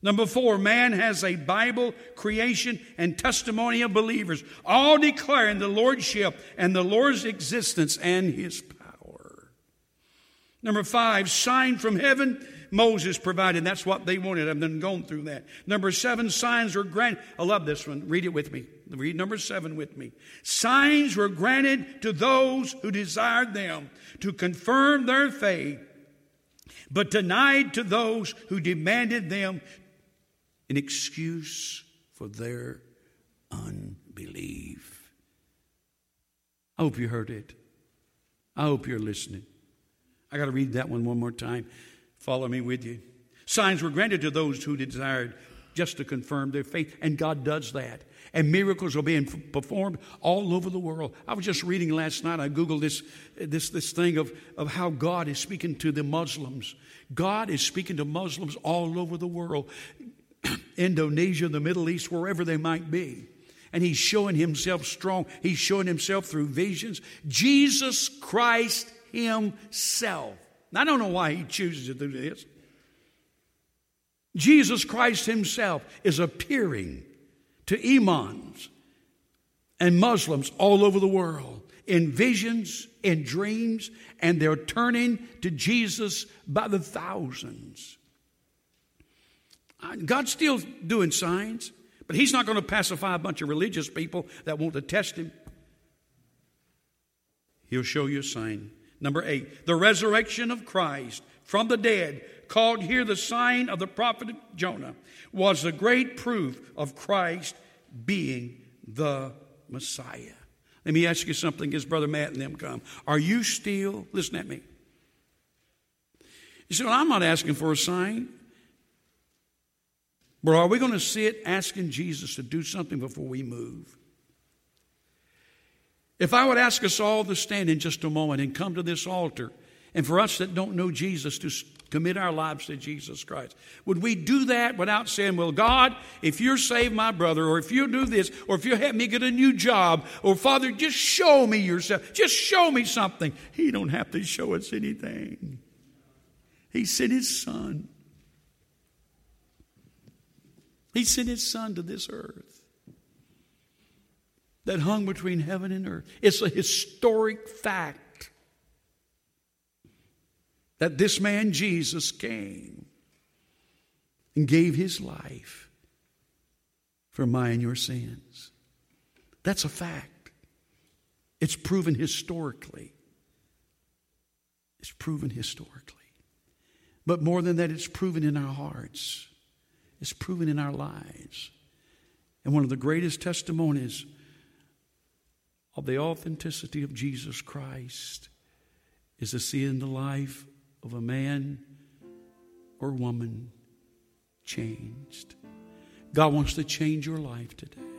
Number 0.01 0.27
four, 0.27 0.59
man 0.59 0.91
has 0.93 1.23
a 1.23 1.35
Bible, 1.35 1.95
creation, 2.15 2.79
and 2.95 3.17
testimony 3.17 3.81
of 3.81 3.91
believers, 3.91 4.43
all 4.63 4.99
declaring 4.99 5.57
the 5.57 5.67
Lordship 5.67 6.37
and 6.57 6.75
the 6.75 6.83
Lord's 6.83 7.25
existence 7.25 7.97
and 7.97 8.31
his 8.31 8.61
power. 8.61 9.49
Number 10.61 10.83
five, 10.83 11.29
sign 11.29 11.77
from 11.77 11.97
heaven. 11.97 12.47
Moses 12.75 13.17
provided. 13.17 13.63
That's 13.63 13.85
what 13.85 14.05
they 14.05 14.17
wanted. 14.17 14.49
I've 14.49 14.59
been 14.59 14.81
going 14.81 15.05
through 15.05 15.23
that. 15.23 15.45
Number 15.65 15.91
seven, 15.91 16.29
signs 16.29 16.75
were 16.75 16.83
granted. 16.83 17.23
I 17.39 17.43
love 17.43 17.65
this 17.65 17.87
one. 17.87 18.09
Read 18.09 18.25
it 18.25 18.33
with 18.33 18.51
me. 18.51 18.65
Read 18.89 19.15
number 19.15 19.37
seven 19.37 19.77
with 19.77 19.95
me. 19.95 20.11
Signs 20.43 21.15
were 21.15 21.29
granted 21.29 22.01
to 22.01 22.11
those 22.11 22.73
who 22.81 22.91
desired 22.91 23.53
them 23.53 23.89
to 24.19 24.33
confirm 24.33 25.05
their 25.05 25.31
faith, 25.31 25.79
but 26.91 27.11
denied 27.11 27.73
to 27.75 27.83
those 27.83 28.35
who 28.49 28.59
demanded 28.59 29.29
them 29.29 29.61
an 30.69 30.75
excuse 30.75 31.81
for 32.13 32.27
their 32.27 32.81
unbelief. 33.51 35.13
I 36.77 36.81
hope 36.81 36.97
you 36.97 37.07
heard 37.07 37.29
it. 37.29 37.53
I 38.57 38.63
hope 38.63 38.85
you're 38.85 38.99
listening. 38.99 39.45
I 40.29 40.37
got 40.37 40.45
to 40.45 40.51
read 40.51 40.73
that 40.73 40.89
one 40.89 41.05
one 41.05 41.19
more 41.19 41.31
time. 41.31 41.67
Follow 42.17 42.47
me 42.47 42.61
with 42.61 42.83
you. 42.83 43.01
Signs 43.45 43.83
were 43.83 43.89
granted 43.89 44.21
to 44.21 44.31
those 44.31 44.63
who 44.63 44.75
desired 44.75 45.35
just 45.75 45.97
to 45.97 46.05
confirm 46.05 46.51
their 46.51 46.63
faith, 46.63 46.95
and 47.01 47.17
God 47.17 47.43
does 47.43 47.73
that. 47.73 48.01
And 48.33 48.51
miracles 48.51 48.95
are 48.95 49.01
being 49.01 49.25
performed 49.25 49.99
all 50.19 50.53
over 50.53 50.69
the 50.69 50.79
world. 50.79 51.13
I 51.27 51.35
was 51.35 51.45
just 51.45 51.63
reading 51.63 51.89
last 51.89 52.23
night. 52.23 52.39
I 52.39 52.49
googled 52.49 52.81
this 52.81 53.03
this 53.37 53.69
this 53.69 53.91
thing 53.91 54.17
of 54.17 54.31
of 54.57 54.73
how 54.73 54.89
God 54.89 55.27
is 55.27 55.37
speaking 55.39 55.75
to 55.77 55.91
the 55.91 56.03
Muslims. 56.03 56.75
God 57.13 57.49
is 57.49 57.61
speaking 57.61 57.97
to 57.97 58.05
Muslims 58.05 58.55
all 58.63 58.99
over 58.99 59.15
the 59.15 59.27
world. 59.27 59.69
Indonesia, 60.77 61.47
the 61.47 61.59
Middle 61.59 61.89
East, 61.89 62.11
wherever 62.11 62.43
they 62.43 62.57
might 62.57 62.89
be. 62.89 63.27
And 63.71 63.83
he's 63.83 63.97
showing 63.97 64.35
himself 64.35 64.85
strong. 64.85 65.25
He's 65.41 65.57
showing 65.57 65.87
himself 65.87 66.25
through 66.25 66.47
visions. 66.47 67.01
Jesus 67.27 68.09
Christ 68.09 68.91
himself. 69.11 70.35
I 70.73 70.83
don't 70.83 70.99
know 70.99 71.07
why 71.07 71.33
he 71.33 71.43
chooses 71.43 71.87
to 71.87 71.93
do 71.93 72.11
this. 72.11 72.45
Jesus 74.35 74.83
Christ 74.83 75.25
himself 75.25 75.83
is 76.03 76.19
appearing 76.19 77.03
to 77.67 77.95
imams 77.95 78.69
and 79.79 79.99
Muslims 79.99 80.51
all 80.57 80.83
over 80.83 80.99
the 80.99 81.07
world 81.07 81.61
in 81.87 82.11
visions, 82.11 82.87
in 83.03 83.23
dreams, 83.23 83.91
and 84.19 84.41
they're 84.41 84.55
turning 84.55 85.19
to 85.41 85.51
Jesus 85.51 86.25
by 86.47 86.67
the 86.67 86.79
thousands. 86.79 87.97
Uh, 89.81 89.95
God's 89.97 90.31
still 90.31 90.57
doing 90.85 91.11
signs, 91.11 91.71
but 92.07 92.15
He's 92.15 92.33
not 92.33 92.45
going 92.45 92.57
to 92.57 92.61
pacify 92.61 93.15
a 93.15 93.19
bunch 93.19 93.41
of 93.41 93.49
religious 93.49 93.89
people 93.89 94.25
that 94.45 94.57
want 94.57 94.73
to 94.73 94.81
test 94.81 95.15
Him. 95.15 95.31
He'll 97.67 97.83
show 97.83 98.05
you 98.05 98.19
a 98.19 98.23
sign. 98.23 98.71
Number 98.99 99.23
eight, 99.25 99.65
the 99.65 99.75
resurrection 99.75 100.51
of 100.51 100.65
Christ 100.65 101.23
from 101.43 101.67
the 101.67 101.77
dead, 101.77 102.21
called 102.47 102.81
here 102.81 103.03
the 103.03 103.15
sign 103.15 103.69
of 103.69 103.79
the 103.79 103.87
prophet 103.87 104.35
Jonah, 104.55 104.95
was 105.31 105.61
the 105.61 105.71
great 105.71 106.17
proof 106.17 106.71
of 106.77 106.95
Christ 106.95 107.55
being 108.05 108.61
the 108.87 109.31
Messiah. 109.69 110.33
Let 110.85 110.93
me 110.93 111.07
ask 111.07 111.27
you 111.27 111.33
something 111.33 111.73
as 111.73 111.85
Brother 111.85 112.07
Matt 112.07 112.33
and 112.33 112.41
them 112.41 112.55
come. 112.55 112.81
Are 113.07 113.17
you 113.17 113.43
still, 113.43 114.07
listen 114.11 114.35
at 114.35 114.47
me. 114.47 114.61
You 116.69 116.75
say, 116.75 116.85
well, 116.85 116.93
I'm 116.93 117.09
not 117.09 117.23
asking 117.23 117.55
for 117.55 117.71
a 117.71 117.77
sign. 117.77 118.29
But 120.43 120.55
are 120.55 120.67
we 120.67 120.77
going 120.77 120.91
to 120.91 120.99
sit 120.99 121.41
asking 121.45 121.89
Jesus 121.89 122.35
to 122.35 122.43
do 122.43 122.61
something 122.61 122.99
before 122.99 123.25
we 123.25 123.41
move? 123.41 123.97
If 126.19 126.33
I 126.33 126.45
would 126.45 126.57
ask 126.57 126.83
us 126.83 126.99
all 126.99 127.25
to 127.25 127.35
stand 127.35 127.69
in 127.69 127.79
just 127.79 128.03
a 128.03 128.09
moment 128.09 128.41
and 128.41 128.55
come 128.55 128.75
to 128.75 128.83
this 128.83 129.05
altar, 129.05 129.51
and 129.93 130.05
for 130.05 130.19
us 130.19 130.37
that 130.37 130.55
don't 130.55 130.75
know 130.75 130.91
Jesus 130.91 131.37
to 131.39 131.49
commit 131.89 132.17
our 132.17 132.31
lives 132.31 132.65
to 132.67 132.77
Jesus 132.77 133.23
Christ, 133.23 133.55
would 133.85 134.01
we 134.01 134.15
do 134.15 134.45
that 134.45 134.77
without 134.77 135.09
saying, 135.09 135.35
Well, 135.35 135.51
God, 135.51 135.95
if 136.21 136.39
you 136.39 136.57
save 136.57 136.93
my 136.93 137.11
brother, 137.11 137.45
or 137.45 137.57
if 137.57 137.71
you 137.71 137.87
do 137.87 138.05
this, 138.05 138.31
or 138.47 138.55
if 138.55 138.65
you 138.65 138.75
help 138.75 138.95
me 138.95 139.07
get 139.07 139.23
a 139.23 139.31
new 139.31 139.53
job, 139.53 140.05
or 140.23 140.35
Father, 140.35 140.71
just 140.71 140.95
show 140.95 141.45
me 141.45 141.57
yourself, 141.57 142.13
just 142.13 142.33
show 142.33 142.71
me 142.71 142.85
something? 142.85 143.33
He 143.51 143.71
don't 143.71 143.89
have 143.89 144.11
to 144.11 144.23
show 144.23 144.53
us 144.53 144.71
anything. 144.71 145.59
He 146.71 146.85
sent 146.85 147.11
his 147.11 147.41
son. 147.41 147.89
He 150.93 151.03
sent 151.03 151.27
his 151.27 151.49
son 151.49 151.75
to 151.75 151.81
this 151.81 152.07
earth 152.09 152.64
that 154.65 154.79
hung 154.81 155.05
between 155.05 155.39
heaven 155.39 155.71
and 155.71 155.87
earth. 155.87 156.05
It's 156.21 156.41
a 156.41 156.49
historic 156.49 157.47
fact 157.47 158.31
that 160.79 160.97
this 160.97 161.19
man 161.19 161.51
Jesus 161.51 162.11
came 162.11 162.85
and 164.35 164.47
gave 164.47 164.75
his 164.75 164.99
life 164.99 165.69
for 167.11 167.25
my 167.25 167.49
and 167.49 167.61
your 167.61 167.75
sins. 167.75 168.51
That's 169.43 169.63
a 169.63 169.69
fact. 169.69 170.31
It's 171.39 171.55
proven 171.55 171.95
historically. 171.95 172.93
It's 174.79 174.91
proven 174.91 175.29
historically. 175.29 175.95
But 177.05 177.21
more 177.21 177.41
than 177.41 177.57
that, 177.57 177.71
it's 177.71 177.87
proven 177.87 178.23
in 178.23 178.35
our 178.35 178.53
hearts. 178.53 179.27
It's 180.01 180.13
proven 180.13 180.49
in 180.49 180.59
our 180.59 180.71
lives. 180.71 181.51
And 182.43 182.53
one 182.53 182.63
of 182.63 182.69
the 182.69 182.75
greatest 182.75 183.21
testimonies 183.21 184.05
of 185.75 185.85
the 185.85 185.97
authenticity 185.97 186.83
of 186.83 186.93
Jesus 186.93 187.41
Christ 187.41 188.29
is 189.19 189.31
to 189.31 189.39
see 189.39 189.65
in 189.65 189.79
the 189.79 189.85
life 189.85 190.45
of 190.83 190.93
a 190.93 191.01
man 191.01 191.59
or 192.79 192.91
woman 192.91 193.51
changed. 194.43 195.35
God 196.13 196.33
wants 196.33 196.53
to 196.53 196.63
change 196.63 197.05
your 197.05 197.17
life 197.17 197.57
today. 197.57 197.94